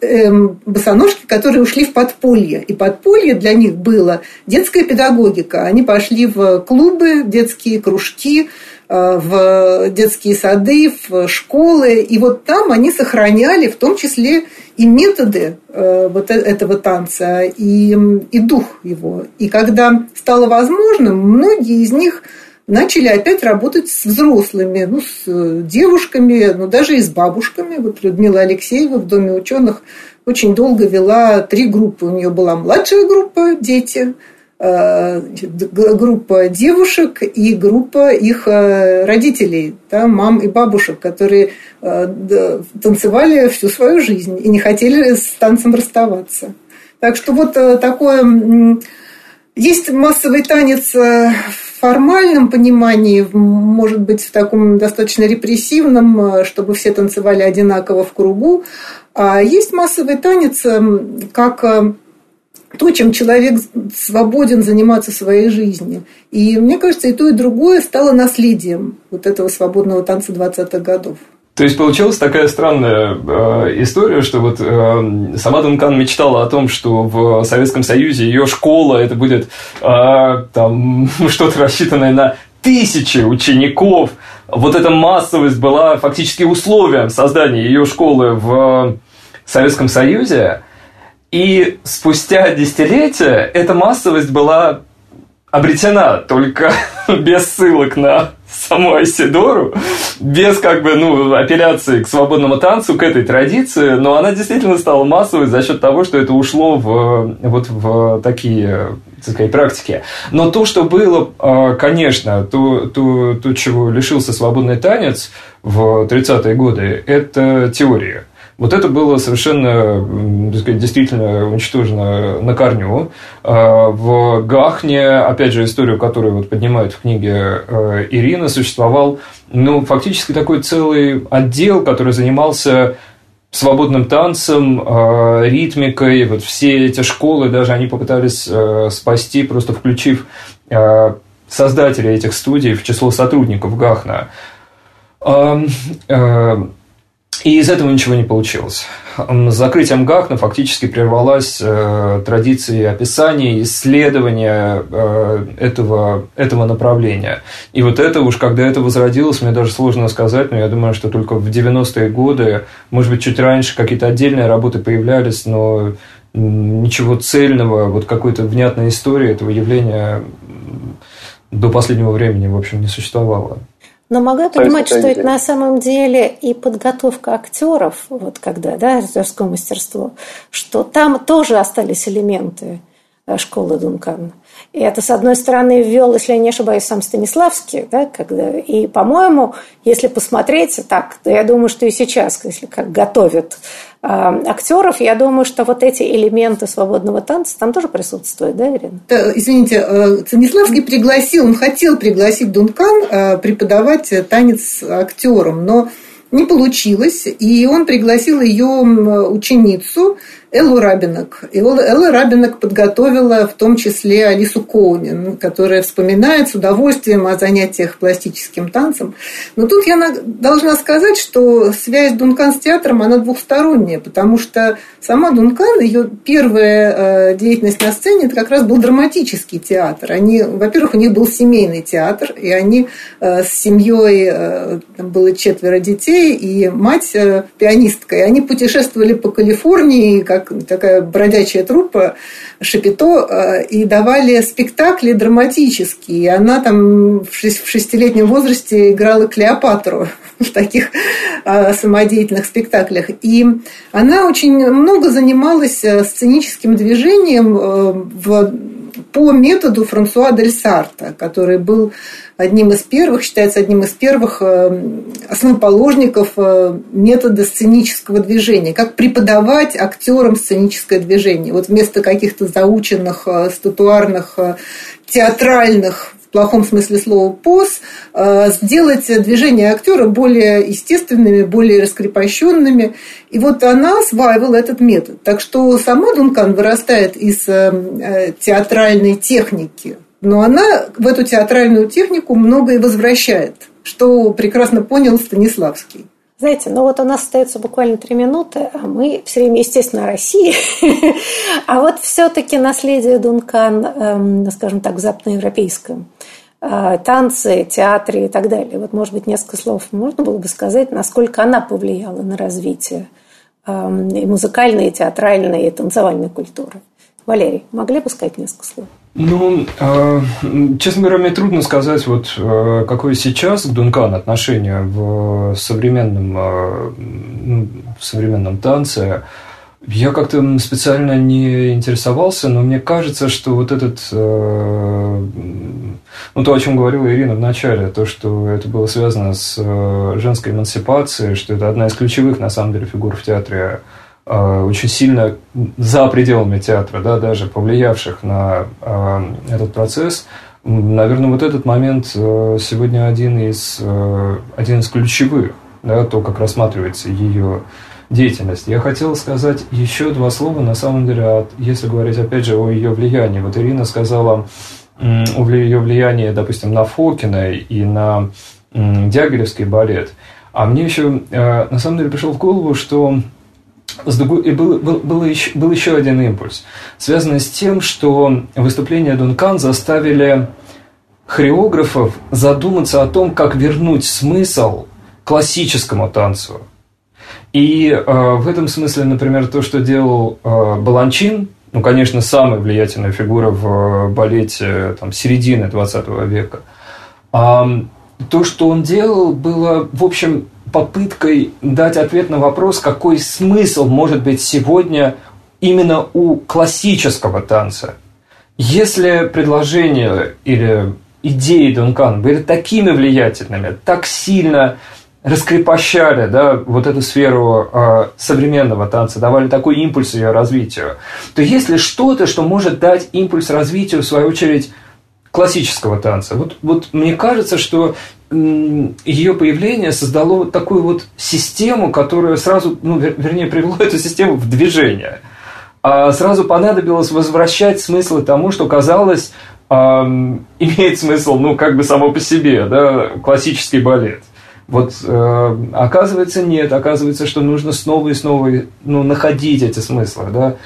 эм, 0.00 0.60
босоножки, 0.64 1.26
которые 1.26 1.62
ушли 1.62 1.84
в 1.84 1.92
подполье. 1.92 2.62
И 2.62 2.72
подполье 2.72 3.34
для 3.34 3.52
них 3.54 3.74
было 3.74 4.20
детская 4.46 4.84
педагогика. 4.84 5.64
Они 5.64 5.82
пошли 5.82 6.26
в 6.26 6.60
клубы, 6.60 7.24
детские 7.24 7.80
кружки, 7.80 8.48
Э, 8.48 8.75
в 8.88 9.90
детские 9.90 10.34
сады, 10.34 10.92
в 11.08 11.28
школы. 11.28 12.00
И 12.00 12.18
вот 12.18 12.44
там 12.44 12.70
они 12.72 12.90
сохраняли 12.90 13.68
в 13.68 13.76
том 13.76 13.96
числе 13.96 14.44
и 14.76 14.86
методы 14.86 15.58
э, 15.68 16.08
вот 16.08 16.30
э, 16.30 16.34
этого 16.34 16.76
танца, 16.76 17.42
и, 17.42 17.96
и 18.30 18.38
дух 18.38 18.64
его. 18.82 19.24
И 19.38 19.48
когда 19.48 20.06
стало 20.14 20.46
возможным, 20.46 21.18
многие 21.18 21.82
из 21.82 21.92
них 21.92 22.22
начали 22.66 23.08
опять 23.08 23.42
работать 23.42 23.88
с 23.88 24.04
взрослыми, 24.04 24.84
ну, 24.84 25.00
с 25.00 25.62
девушками, 25.62 26.52
ну, 26.56 26.66
даже 26.66 26.96
и 26.96 27.00
с 27.00 27.08
бабушками. 27.08 27.76
Вот 27.78 28.02
Людмила 28.02 28.40
Алексеева 28.40 28.98
в 28.98 29.06
Доме 29.06 29.32
ученых 29.32 29.82
очень 30.26 30.54
долго 30.54 30.86
вела 30.86 31.40
три 31.40 31.68
группы. 31.68 32.06
У 32.06 32.10
нее 32.10 32.30
была 32.30 32.56
младшая 32.56 33.06
группа 33.06 33.54
«Дети», 33.58 34.08
Э, 34.08 34.35
группа 34.58 36.48
девушек 36.48 37.22
и 37.22 37.54
группа 37.54 38.10
их 38.12 38.48
э, 38.48 39.04
родителей, 39.04 39.76
да, 39.90 40.06
мам 40.06 40.38
и 40.38 40.48
бабушек, 40.48 40.98
которые 40.98 41.50
э, 41.82 42.60
танцевали 42.82 43.48
всю 43.48 43.68
свою 43.68 44.00
жизнь 44.00 44.40
и 44.42 44.48
не 44.48 44.58
хотели 44.58 45.14
с 45.14 45.26
танцем 45.38 45.74
расставаться. 45.74 46.54
Так 47.00 47.16
что 47.16 47.32
вот 47.32 47.52
такое... 47.52 48.78
Есть 49.58 49.90
массовый 49.90 50.42
танец 50.42 50.92
в 50.92 51.80
формальном 51.80 52.50
понимании, 52.50 53.26
может 53.32 54.00
быть, 54.00 54.22
в 54.22 54.30
таком 54.30 54.76
достаточно 54.76 55.24
репрессивном, 55.24 56.44
чтобы 56.44 56.74
все 56.74 56.92
танцевали 56.92 57.42
одинаково 57.42 58.04
в 58.04 58.12
кругу. 58.12 58.64
А 59.14 59.42
есть 59.42 59.72
массовый 59.72 60.16
танец 60.18 60.62
как 61.32 61.64
то, 62.78 62.90
чем 62.90 63.12
человек 63.12 63.60
свободен 63.94 64.62
заниматься 64.62 65.10
своей 65.10 65.48
жизнью. 65.50 66.04
И 66.30 66.58
мне 66.58 66.78
кажется, 66.78 67.08
и 67.08 67.12
то, 67.12 67.28
и 67.28 67.32
другое 67.32 67.80
стало 67.80 68.12
наследием 68.12 68.96
вот 69.10 69.26
этого 69.26 69.48
свободного 69.48 70.02
танца 70.02 70.32
20-х 70.32 70.78
годов. 70.80 71.18
То 71.56 71.64
есть 71.64 71.78
получилась 71.78 72.18
такая 72.18 72.48
странная 72.48 73.14
э, 73.16 73.82
история, 73.82 74.20
что 74.20 74.40
вот 74.40 74.60
э, 74.60 75.36
сама 75.38 75.62
Дункан 75.62 75.98
мечтала 75.98 76.42
о 76.42 76.50
том, 76.50 76.68
что 76.68 77.04
в 77.04 77.44
Советском 77.44 77.82
Союзе 77.82 78.26
ее 78.26 78.44
школа 78.44 78.98
это 78.98 79.14
будет 79.14 79.48
э, 79.80 80.44
там 80.52 81.08
что-то 81.28 81.58
рассчитанное 81.58 82.12
на 82.12 82.36
тысячи 82.60 83.18
учеников. 83.18 84.10
Вот 84.48 84.74
эта 84.74 84.90
массовость 84.90 85.58
была 85.58 85.96
фактически 85.96 86.42
условием 86.42 87.08
создания 87.08 87.64
ее 87.64 87.86
школы 87.86 88.34
в 88.34 88.98
Советском 89.46 89.88
Союзе. 89.88 90.60
И 91.30 91.78
спустя 91.84 92.54
десятилетия 92.54 93.50
эта 93.52 93.74
массовость 93.74 94.30
была 94.30 94.82
обретена, 95.50 96.18
только 96.18 96.72
без 97.08 97.46
ссылок 97.46 97.96
на 97.96 98.30
саму 98.48 98.94
Айсидору, 98.94 99.74
без 100.20 100.58
как 100.58 100.82
бы, 100.82 100.94
ну, 100.94 101.34
апелляции 101.34 102.02
к 102.02 102.08
свободному 102.08 102.58
танцу, 102.58 102.94
к 102.94 103.02
этой 103.02 103.24
традиции, 103.24 103.90
но 103.90 104.16
она 104.16 104.32
действительно 104.32 104.78
стала 104.78 105.04
массовой 105.04 105.46
за 105.46 105.62
счет 105.62 105.80
того, 105.80 106.04
что 106.04 106.18
это 106.18 106.32
ушло 106.32 106.76
в, 106.76 107.36
вот 107.42 107.68
в 107.68 108.20
такие 108.22 108.96
так 109.24 109.50
практики. 109.50 110.02
Но 110.30 110.50
то, 110.50 110.64
что 110.64 110.84
было, 110.84 111.30
а, 111.38 111.74
конечно, 111.74 112.44
то, 112.44 112.86
то, 112.86 113.34
то 113.34 113.52
чего 113.54 113.90
лишился 113.90 114.32
свободный 114.32 114.76
танец 114.76 115.30
в 115.62 116.06
30-е 116.06 116.54
годы, 116.54 117.02
это 117.06 117.72
теория. 117.74 118.24
Вот 118.58 118.72
это 118.72 118.88
было 118.88 119.18
совершенно, 119.18 120.50
так 120.50 120.60
сказать, 120.62 120.80
действительно 120.80 121.46
уничтожено 121.46 122.40
на 122.40 122.54
корню. 122.54 123.10
А, 123.44 123.90
в 123.90 124.46
Гахне, 124.46 125.06
опять 125.06 125.52
же, 125.52 125.64
историю, 125.64 125.98
которую 125.98 126.36
вот 126.36 126.48
поднимает 126.48 126.94
в 126.94 127.02
книге 127.02 127.64
э, 127.68 128.06
Ирина, 128.10 128.48
существовал 128.48 129.18
ну, 129.52 129.84
фактически 129.84 130.32
такой 130.32 130.62
целый 130.62 131.26
отдел, 131.30 131.84
который 131.84 132.14
занимался 132.14 132.96
свободным 133.50 134.06
танцем, 134.06 134.82
а, 134.86 135.42
ритмикой. 135.42 136.24
Вот 136.24 136.42
все 136.42 136.86
эти 136.86 137.02
школы, 137.02 137.50
даже 137.50 137.74
они 137.74 137.86
попытались 137.88 138.48
э, 138.50 138.88
спасти, 138.90 139.42
просто 139.42 139.72
включив 139.72 140.26
создателей 141.48 142.14
этих 142.14 142.32
студий 142.32 142.74
в 142.74 142.82
число 142.82 143.12
сотрудников 143.12 143.76
Гахна. 143.76 144.30
И 147.44 147.58
из 147.58 147.68
этого 147.68 147.90
ничего 147.90 148.14
не 148.14 148.24
получилось. 148.24 148.86
С 149.16 149.54
закрытием 149.54 150.04
ГАКНа 150.04 150.36
фактически 150.36 150.86
прервалась 150.86 151.58
э, 151.60 152.22
традиция 152.24 152.90
описания, 152.90 153.62
исследования 153.62 154.82
э, 154.90 155.46
этого, 155.58 156.28
этого 156.36 156.66
направления. 156.66 157.42
И 157.72 157.82
вот 157.82 157.98
это 157.98 158.20
уж, 158.20 158.36
когда 158.36 158.66
это 158.66 158.80
возродилось, 158.80 159.42
мне 159.42 159.52
даже 159.52 159.72
сложно 159.72 160.08
сказать, 160.08 160.50
но 160.50 160.58
я 160.58 160.68
думаю, 160.68 160.94
что 160.94 161.08
только 161.08 161.34
в 161.34 161.48
90-е 161.48 162.10
годы, 162.10 162.64
может 162.90 163.10
быть, 163.10 163.22
чуть 163.22 163.38
раньше 163.38 163.76
какие-то 163.76 164.06
отдельные 164.06 164.46
работы 164.46 164.78
появлялись, 164.78 165.46
но 165.46 165.92
ничего 166.34 167.16
цельного, 167.16 167.86
вот 167.86 168.04
какой-то 168.04 168.42
внятной 168.42 168.88
истории 168.88 169.30
этого 169.30 169.50
явления 169.50 170.22
до 171.50 171.70
последнего 171.70 172.10
времени, 172.10 172.46
в 172.48 172.56
общем, 172.56 172.80
не 172.80 172.88
существовало. 172.88 173.58
Но 174.08 174.20
могу 174.20 174.48
понимать, 174.50 174.86
что 174.86 174.98
это 174.98 175.22
на 175.22 175.38
самом 175.38 175.80
деле 175.80 176.28
и 176.28 176.54
подготовка 176.54 177.34
актеров, 177.34 178.06
вот 178.08 178.38
когда, 178.38 178.76
да, 178.76 178.98
актерское 178.98 179.48
мастерство, 179.48 180.12
что 180.50 180.84
там 180.84 181.18
тоже 181.18 181.58
остались 181.58 182.08
элементы 182.08 182.80
школы 183.36 183.76
Дункана. 183.76 184.30
И 184.72 184.80
это, 184.80 185.02
с 185.02 185.10
одной 185.10 185.34
стороны, 185.34 185.82
ввел, 185.82 186.12
если 186.14 186.32
я 186.32 186.38
не 186.38 186.50
ошибаюсь, 186.50 186.84
сам 186.84 187.02
Станиславский, 187.02 187.86
да, 187.90 188.06
когда, 188.06 188.50
и, 188.50 188.86
по-моему, 188.86 189.54
если 189.84 190.06
посмотреть 190.06 190.80
так, 190.88 191.16
то 191.22 191.30
я 191.30 191.42
думаю, 191.42 191.68
что 191.68 191.86
и 191.86 191.90
сейчас, 191.90 192.40
если 192.44 192.66
как 192.66 192.92
готовят 192.92 193.58
э, 194.02 194.06
актеров, 194.08 195.00
я 195.00 195.16
думаю, 195.16 195.44
что 195.44 195.64
вот 195.64 195.82
эти 195.82 196.04
элементы 196.04 196.68
свободного 196.68 197.20
танца 197.20 197.58
там 197.58 197.72
тоже 197.72 197.88
присутствуют, 197.88 198.56
да, 198.56 198.68
Ирина? 198.68 199.00
Да, 199.08 199.32
извините, 199.34 199.84
э, 199.84 200.18
Станиславский 200.24 200.82
пригласил, 200.82 201.46
он 201.46 201.54
хотел 201.56 201.96
пригласить 201.96 202.52
Дункан 202.52 203.04
э, 203.10 203.38
преподавать 203.38 204.12
танец 204.28 204.84
актерам, 204.84 205.66
но 205.66 205.88
не 206.30 206.44
получилось, 206.44 207.26
и 207.26 207.66
он 207.66 207.86
пригласил 207.86 208.40
ее 208.40 208.66
ученицу 208.66 210.18
Эллу 210.52 210.78
Рабинок. 210.78 211.44
И 211.52 211.58
Элла 211.58 212.12
Рабинок 212.12 212.60
подготовила 212.60 213.48
в 213.48 213.54
том 213.54 213.76
числе 213.76 214.26
Алису 214.26 214.62
Коунин, 214.62 215.36
которая 215.36 215.82
вспоминает 215.82 216.48
с 216.48 216.54
удовольствием 216.54 217.26
о 217.26 217.36
занятиях 217.36 217.98
пластическим 217.98 218.70
танцем. 218.70 219.14
Но 219.56 219.66
тут 219.66 219.86
я 219.86 219.96
должна 220.24 220.76
сказать, 220.76 221.18
что 221.18 221.72
связь 221.72 222.12
Дункан 222.12 222.52
с 222.52 222.58
театром, 222.58 223.02
она 223.02 223.18
двухсторонняя, 223.18 223.98
потому 223.98 224.38
что 224.38 224.78
сама 225.00 225.32
Дункан, 225.32 225.80
ее 225.80 226.08
первая 226.24 227.32
э, 227.32 227.36
деятельность 227.36 227.82
на 227.82 227.90
сцене, 227.90 228.26
это 228.26 228.36
как 228.36 228.50
раз 228.50 228.62
был 228.62 228.76
драматический 228.76 229.58
театр. 229.58 230.12
Они, 230.12 230.42
во-первых, 230.42 230.94
у 230.94 230.98
них 230.98 231.12
был 231.12 231.26
семейный 231.26 231.82
театр, 231.82 232.32
и 232.32 232.50
они 232.52 232.88
э, 233.20 233.42
с 233.42 233.48
семьей, 233.48 234.28
э, 234.32 234.80
там 234.96 235.10
было 235.10 235.32
четверо 235.32 235.80
детей, 235.80 236.34
и 236.34 236.68
мать 236.68 237.16
пианистка, 237.58 238.16
и 238.16 238.20
они 238.20 238.40
путешествовали 238.40 239.14
по 239.14 239.30
Калифорнии, 239.30 240.20
как 240.20 240.35
такая 240.40 241.02
бродячая 241.02 241.64
труппа 241.64 242.16
Шапито, 242.60 243.26
э, 243.28 243.66
и 243.66 243.84
давали 243.84 244.40
спектакли 244.40 245.12
драматические. 245.12 246.18
И 246.18 246.26
она 246.28 246.60
там 246.60 247.24
в 247.24 247.30
шестилетнем 247.32 248.26
возрасте 248.26 248.92
играла 248.92 249.28
Клеопатру 249.28 250.08
в 250.38 250.50
таких 250.50 250.88
э, 251.44 251.74
самодеятельных 251.74 252.46
спектаклях. 252.46 253.06
И 253.22 253.46
она 253.92 254.26
очень 254.26 254.54
много 254.70 255.10
занималась 255.10 255.84
э, 255.84 256.04
сценическим 256.04 256.76
движением 256.76 257.54
в 257.54 258.52
по 259.16 259.32
методу 259.32 259.86
Франсуа 259.86 260.30
Дель 260.32 260.52
Сарта, 260.52 261.14
который 261.18 261.56
был 261.56 261.94
одним 262.36 262.72
из 262.72 262.80
первых, 262.82 263.22
считается 263.22 263.60
одним 263.60 263.82
из 263.82 263.88
первых 263.92 264.42
э, 264.42 264.78
основоположников 265.30 266.32
э, 266.36 266.78
метода 266.92 267.46
сценического 267.46 268.20
движения, 268.20 268.74
как 268.74 268.94
преподавать 268.94 269.74
актерам 269.74 270.36
сценическое 270.36 271.00
движение. 271.00 271.54
Вот 271.54 271.68
вместо 271.68 272.02
каких-то 272.02 272.46
заученных, 272.46 273.22
э, 273.26 273.48
статуарных, 273.48 274.38
театральных 275.06 276.15
плохом 276.36 276.64
смысле 276.64 276.98
слова 276.98 277.32
поз, 277.32 277.80
э, 278.12 278.50
сделать 278.50 279.06
движения 279.22 279.72
актера 279.72 280.06
более 280.06 280.60
естественными, 280.68 281.42
более 281.44 281.82
раскрепощенными. 281.82 282.94
И 283.30 283.38
вот 283.38 283.62
она 283.64 284.00
осваивала 284.00 284.56
этот 284.56 284.80
метод. 284.80 285.22
Так 285.22 285.40
что 285.40 285.78
сама 285.78 286.14
Дункан 286.14 286.54
вырастает 286.54 287.16
из 287.16 287.44
театральной 288.40 289.16
техники, 289.16 289.96
но 290.20 290.42
она 290.42 290.86
в 290.98 291.06
эту 291.06 291.24
театральную 291.24 291.88
технику 291.88 292.34
многое 292.34 292.78
возвращает, 292.78 293.54
что 293.82 294.30
прекрасно 294.32 294.82
понял 294.82 295.18
Станиславский. 295.18 296.06
Знаете, 296.38 296.68
ну 296.68 296.82
вот 296.82 297.00
у 297.00 297.04
нас 297.04 297.22
остается 297.22 297.58
буквально 297.58 297.96
три 297.96 298.14
минуты, 298.14 298.68
а 298.74 298.86
мы 298.86 299.22
все 299.24 299.40
время, 299.40 299.60
естественно, 299.60 300.04
о 300.04 300.06
России. 300.06 300.52
а 301.66 301.80
вот 301.80 301.98
все-таки 302.00 302.58
наследие 302.58 303.18
Дункан, 303.18 303.86
эм, 303.86 304.50
скажем 304.50 304.82
так, 304.82 304.98
западноевропейском 304.98 306.06
э, 306.60 306.98
танцы, 307.02 307.64
театре 307.64 308.26
и 308.26 308.28
так 308.28 308.50
далее. 308.50 308.78
Вот, 308.78 308.92
может 308.92 309.14
быть, 309.14 309.26
несколько 309.26 309.56
слов 309.56 309.84
можно 309.92 310.24
было 310.24 310.36
бы 310.36 310.46
сказать, 310.48 310.90
насколько 310.90 311.42
она 311.42 311.62
повлияла 311.62 312.20
на 312.20 312.36
развитие 312.36 313.08
эм, 313.66 314.08
музыкальной, 314.28 314.90
театральной, 314.90 315.68
и 315.68 315.70
танцевальной 315.70 316.28
культуры. 316.28 316.82
Валерий, 317.24 317.64
могли 317.72 318.00
бы 318.00 318.10
сказать 318.10 318.36
несколько 318.36 318.66
слов? 318.66 318.88
Ну, 319.18 319.66
э, 319.80 320.20
честно 320.78 321.00
говоря, 321.02 321.16
мне 321.16 321.30
трудно 321.30 321.62
сказать, 321.62 322.06
вот 322.06 322.34
э, 322.36 322.84
какое 322.86 323.14
сейчас 323.14 323.64
к 323.64 323.72
Дункан 323.72 324.14
отношение 324.14 324.82
в 324.82 325.54
современном, 325.56 326.36
э, 326.36 326.90
в 327.98 328.04
современном 328.04 328.58
танце. 328.58 329.22
Я 329.86 330.12
как-то 330.12 330.58
специально 330.58 331.16
не 331.16 331.72
интересовался, 331.72 332.50
но 332.50 332.60
мне 332.60 332.78
кажется, 332.78 333.30
что 333.30 333.54
вот 333.54 333.72
этот, 333.72 334.00
ну, 334.10 335.28
то, 336.34 336.52
о 336.54 336.58
чем 336.58 336.76
говорила 336.76 337.06
Ирина 337.06 337.36
в 337.36 337.40
начале, 337.40 337.86
то, 337.86 338.04
что 338.04 338.48
это 338.48 338.68
было 338.68 338.86
связано 338.86 339.32
с 339.32 339.56
женской 340.18 340.52
эмансипацией, 340.52 341.36
что 341.36 341.54
это 341.54 341.68
одна 341.68 341.86
из 341.86 341.94
ключевых, 341.94 342.40
на 342.40 342.50
самом 342.50 342.72
деле, 342.72 342.86
фигур 342.86 343.14
в 343.14 343.22
театре 343.22 343.80
очень 344.26 344.88
сильно 344.88 345.36
за 345.76 346.08
пределами 346.08 346.58
театра, 346.58 347.00
да, 347.00 347.20
даже 347.20 347.46
повлиявших 347.46 348.24
на 348.24 348.66
э, 348.80 349.22
этот 349.50 349.72
процесс. 349.72 350.26
Наверное, 350.64 351.30
вот 351.30 351.44
этот 351.44 351.64
момент 351.64 352.10
э, 352.16 352.58
сегодня 352.60 353.06
один 353.06 353.38
из, 353.38 353.80
один 354.56 354.80
из 354.80 354.88
ключевых, 354.88 355.52
да, 355.84 356.02
то, 356.04 356.20
как 356.22 356.40
рассматривается 356.40 357.08
ее 357.08 357.62
деятельность. 358.10 358.66
Я 358.66 358.80
хотел 358.80 359.14
сказать 359.14 359.64
еще 359.70 360.10
два 360.10 360.30
слова, 360.30 360.60
на 360.60 360.74
самом 360.74 361.06
деле, 361.06 361.46
если 361.58 361.86
говорить, 361.86 362.18
опять 362.18 362.44
же, 362.44 362.56
о 362.56 362.68
ее 362.68 362.90
влиянии. 362.90 363.40
Вот 363.40 363.56
Ирина 363.56 363.84
сказала 363.84 364.48
о 364.98 365.50
ее 365.50 365.78
влиянии, 365.78 366.30
допустим, 366.30 366.72
на 366.72 366.84
Фокина 366.84 367.52
и 367.52 367.84
на 367.84 368.30
Дягилевский 368.72 369.66
балет. 369.66 370.14
А 370.52 370.66
мне 370.66 370.84
еще, 370.84 371.20
на 371.30 371.78
самом 371.78 371.98
деле, 371.98 372.10
пришло 372.10 372.32
в 372.32 372.38
голову, 372.38 372.74
что 372.74 373.20
и 374.04 374.50
был, 374.52 374.78
был, 374.78 374.98
был, 374.98 375.24
еще, 375.24 375.58
был 375.58 375.70
еще 375.70 375.96
один 375.96 376.20
импульс, 376.20 376.64
связанный 376.98 377.40
с 377.40 377.48
тем, 377.48 377.80
что 377.80 378.44
выступления 378.54 379.14
Дункан 379.14 379.58
заставили 379.58 380.48
хореографов 381.26 382.14
задуматься 382.30 383.02
о 383.02 383.06
том, 383.06 383.32
как 383.32 383.56
вернуть 383.56 384.04
смысл 384.04 384.86
классическому 385.24 386.08
танцу. 386.08 386.60
И 387.52 387.88
э, 387.88 388.34
в 388.36 388.46
этом 388.48 388.68
смысле, 388.68 389.04
например, 389.04 389.48
то, 389.48 389.62
что 389.62 389.80
делал 389.80 390.38
э, 390.44 390.80
Баланчин, 390.80 391.48
ну, 391.72 391.80
конечно, 391.80 392.20
самая 392.20 392.60
влиятельная 392.60 393.12
фигура 393.12 393.50
в 393.50 393.66
э, 393.66 394.08
балете 394.08 394.96
там, 395.00 395.12
середины 395.12 395.68
20 395.68 396.08
века, 396.26 396.60
э, 397.32 397.64
то, 398.30 398.44
что 398.44 398.68
он 398.68 398.82
делал, 398.82 399.32
было, 399.32 399.88
в 399.92 400.04
общем, 400.04 400.48
попыткой 400.72 401.52
дать 401.62 401.96
ответ 401.96 402.30
на 402.30 402.38
вопрос, 402.38 402.80
какой 402.80 403.18
смысл 403.18 403.86
может 403.86 404.22
быть 404.22 404.40
сегодня 404.40 405.16
именно 405.60 406.06
у 406.12 406.36
классического 406.36 407.40
танца. 407.40 407.94
Если 408.58 409.28
предложения 409.32 410.34
или 410.44 410.94
идеи 411.22 411.74
Дункан 411.74 412.22
были 412.22 412.42
такими 412.42 412.90
влиятельными, 412.90 413.76
так 413.84 414.06
сильно 414.06 414.78
раскрепощали 415.22 416.28
да, 416.28 416.54
вот 416.54 416.86
эту 416.86 417.02
сферу 417.02 417.68
э, 417.72 418.06
современного 418.16 418.86
танца, 418.86 419.18
давали 419.18 419.48
такой 419.48 419.76
импульс 419.76 420.14
ее 420.14 420.30
развитию, 420.30 420.98
то 421.34 421.42
есть 421.42 421.68
ли 421.68 421.78
что-то, 421.78 422.28
что 422.28 422.42
может 422.42 422.78
дать 422.78 423.08
импульс 423.12 423.50
развитию, 423.50 424.02
в 424.02 424.06
свою 424.06 424.28
очередь, 424.28 424.70
классического 425.32 425.98
танца. 425.98 426.36
Вот, 426.36 426.56
вот 426.62 426.88
мне 426.92 427.14
кажется, 427.14 427.58
что 427.58 427.96
ее 428.30 429.34
появление 429.34 429.92
создало 429.92 430.50
такую 430.50 430.82
вот 430.82 431.06
систему, 431.16 431.92
которая 431.92 432.36
сразу, 432.36 432.78
ну, 432.82 432.98
вернее, 432.98 433.46
привело 433.46 433.76
эту 433.78 433.98
систему 433.98 434.34
в 434.34 434.48
движение. 434.48 435.20
А 435.82 436.12
сразу 436.12 436.44
понадобилось 436.44 437.12
возвращать 437.12 437.80
смыслы 437.80 438.22
тому, 438.22 438.50
что 438.50 438.66
казалось 438.66 439.32
эм, 439.70 440.46
имеет 440.58 440.98
смысл, 440.98 441.38
ну, 441.38 441.56
как 441.56 441.76
бы 441.76 441.84
само 441.84 442.12
по 442.12 442.20
себе, 442.20 442.66
да, 442.66 443.10
классический 443.22 443.78
балет. 443.78 444.22
Вот 444.68 444.94
э, 445.04 445.56
оказывается 445.72 446.42
нет, 446.42 446.72
оказывается, 446.72 447.26
что 447.26 447.40
нужно 447.40 447.70
снова 447.70 448.08
и 448.08 448.14
снова 448.14 448.50
ну, 448.84 449.04
находить 449.04 449.62
эти 449.62 449.78
смыслы, 449.78 450.24
да, 450.32 450.56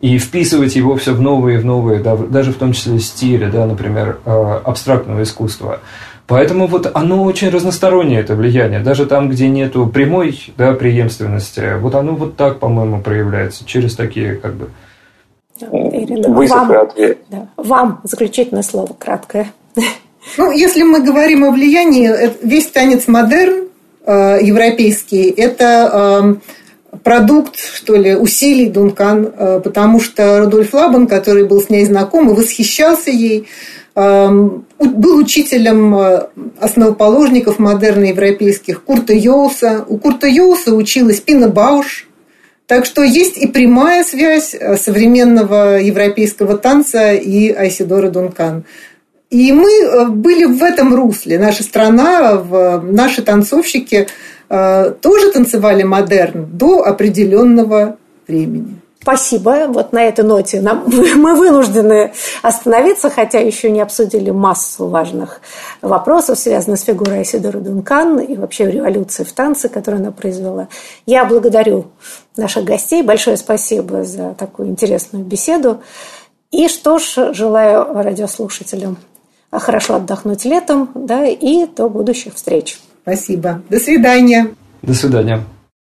и 0.00 0.18
вписывать 0.18 0.74
его 0.74 0.96
все 0.96 1.14
в 1.14 1.20
новые 1.20 1.58
и 1.58 1.60
в 1.60 1.64
новые, 1.64 2.00
да, 2.00 2.16
даже 2.16 2.52
в 2.52 2.56
том 2.56 2.72
числе 2.72 2.98
стили, 2.98 3.48
да, 3.48 3.66
например, 3.66 4.18
э, 4.24 4.60
абстрактного 4.64 5.22
искусства. 5.22 5.78
Поэтому 6.26 6.66
вот 6.66 6.90
оно 6.94 7.22
очень 7.24 7.50
разностороннее, 7.50 8.20
это 8.20 8.34
влияние. 8.34 8.80
Даже 8.80 9.04
там, 9.04 9.28
где 9.28 9.48
нету 9.48 9.86
прямой 9.86 10.52
да, 10.56 10.72
преемственности, 10.72 11.78
вот 11.78 11.94
оно 11.94 12.14
вот 12.14 12.36
так, 12.36 12.60
по-моему, 12.60 13.00
проявляется, 13.00 13.64
через 13.66 13.94
такие 13.94 14.36
как 14.36 14.54
бы... 14.54 14.70
Ирина, 15.60 16.28
вам, 16.30 16.88
да, 17.28 17.48
вам 17.56 18.00
заключительное 18.04 18.62
слово, 18.62 18.94
краткое. 18.98 19.52
Ну, 20.38 20.50
если 20.50 20.82
мы 20.82 21.02
говорим 21.02 21.44
о 21.44 21.50
влиянии, 21.50 22.10
весь 22.42 22.68
танец 22.68 23.06
модерн 23.06 23.68
э, 24.06 24.38
европейский– 24.40 25.28
это 25.36 26.38
э, 26.92 26.98
продукт, 27.02 27.58
что 27.58 27.94
ли, 27.94 28.16
усилий 28.16 28.70
Дункан, 28.70 29.26
э, 29.26 29.60
потому 29.62 30.00
что 30.00 30.40
Рудольф 30.40 30.72
Лабан, 30.72 31.06
который 31.06 31.44
был 31.46 31.60
с 31.60 31.68
ней 31.68 31.84
знаком 31.84 32.30
и 32.30 32.34
восхищался 32.34 33.10
ей, 33.10 33.46
был 33.94 35.18
учителем 35.18 35.96
э, 35.96 36.26
основоположников 36.58 37.58
модерна 37.58 38.04
европейских 38.04 38.82
Курта 38.82 39.12
Йоуса. 39.12 39.84
У 39.88 39.98
Курта 39.98 40.26
Йоуса 40.26 40.74
училась 40.74 41.20
Пина 41.20 41.48
Бауш. 41.48 42.08
Так 42.66 42.86
что 42.86 43.02
есть 43.02 43.36
и 43.36 43.46
прямая 43.46 44.02
связь 44.02 44.54
э, 44.54 44.76
современного 44.76 45.78
европейского 45.78 46.58
танца 46.58 47.12
и 47.12 47.52
Айсидора 47.52 48.10
Дункан. 48.10 48.64
И 49.30 49.52
мы 49.52 49.70
э, 49.70 50.06
были 50.08 50.44
в 50.44 50.62
этом 50.62 50.94
русле. 50.94 51.38
Наша 51.38 51.62
страна, 51.62 52.42
наши 52.82 53.22
танцовщики 53.22 54.08
тоже 54.48 55.32
танцевали 55.32 55.82
модерн 55.82 56.46
до 56.52 56.84
определенного 56.84 57.96
времени. 58.28 58.76
Спасибо. 59.04 59.66
Вот 59.68 59.92
на 59.92 60.02
этой 60.02 60.24
ноте 60.24 60.62
нам, 60.62 60.84
мы 61.16 61.34
вынуждены 61.34 62.12
остановиться, 62.40 63.10
хотя 63.10 63.38
еще 63.38 63.70
не 63.70 63.82
обсудили 63.82 64.30
массу 64.30 64.88
важных 64.88 65.42
вопросов, 65.82 66.38
связанных 66.38 66.80
с 66.80 66.84
фигурой 66.84 67.18
Айсидора 67.18 67.58
Дункан 67.58 68.18
и 68.18 68.34
вообще 68.34 68.70
революции 68.70 69.24
в 69.24 69.32
танце, 69.34 69.68
которую 69.68 70.00
она 70.00 70.10
произвела. 70.10 70.68
Я 71.04 71.26
благодарю 71.26 71.88
наших 72.38 72.64
гостей. 72.64 73.02
Большое 73.02 73.36
спасибо 73.36 74.04
за 74.04 74.32
такую 74.32 74.68
интересную 74.68 75.22
беседу. 75.22 75.82
И 76.50 76.68
что 76.68 76.98
ж, 76.98 77.34
желаю 77.34 77.84
радиослушателям 77.92 78.96
хорошо 79.50 79.96
отдохнуть 79.96 80.46
летом, 80.46 80.90
да, 80.94 81.26
и 81.26 81.66
до 81.66 81.90
будущих 81.90 82.36
встреч. 82.36 82.80
Спасибо. 83.02 83.60
До 83.68 83.78
свидания. 83.78 84.54
До 84.80 84.94
свидания. 84.94 85.44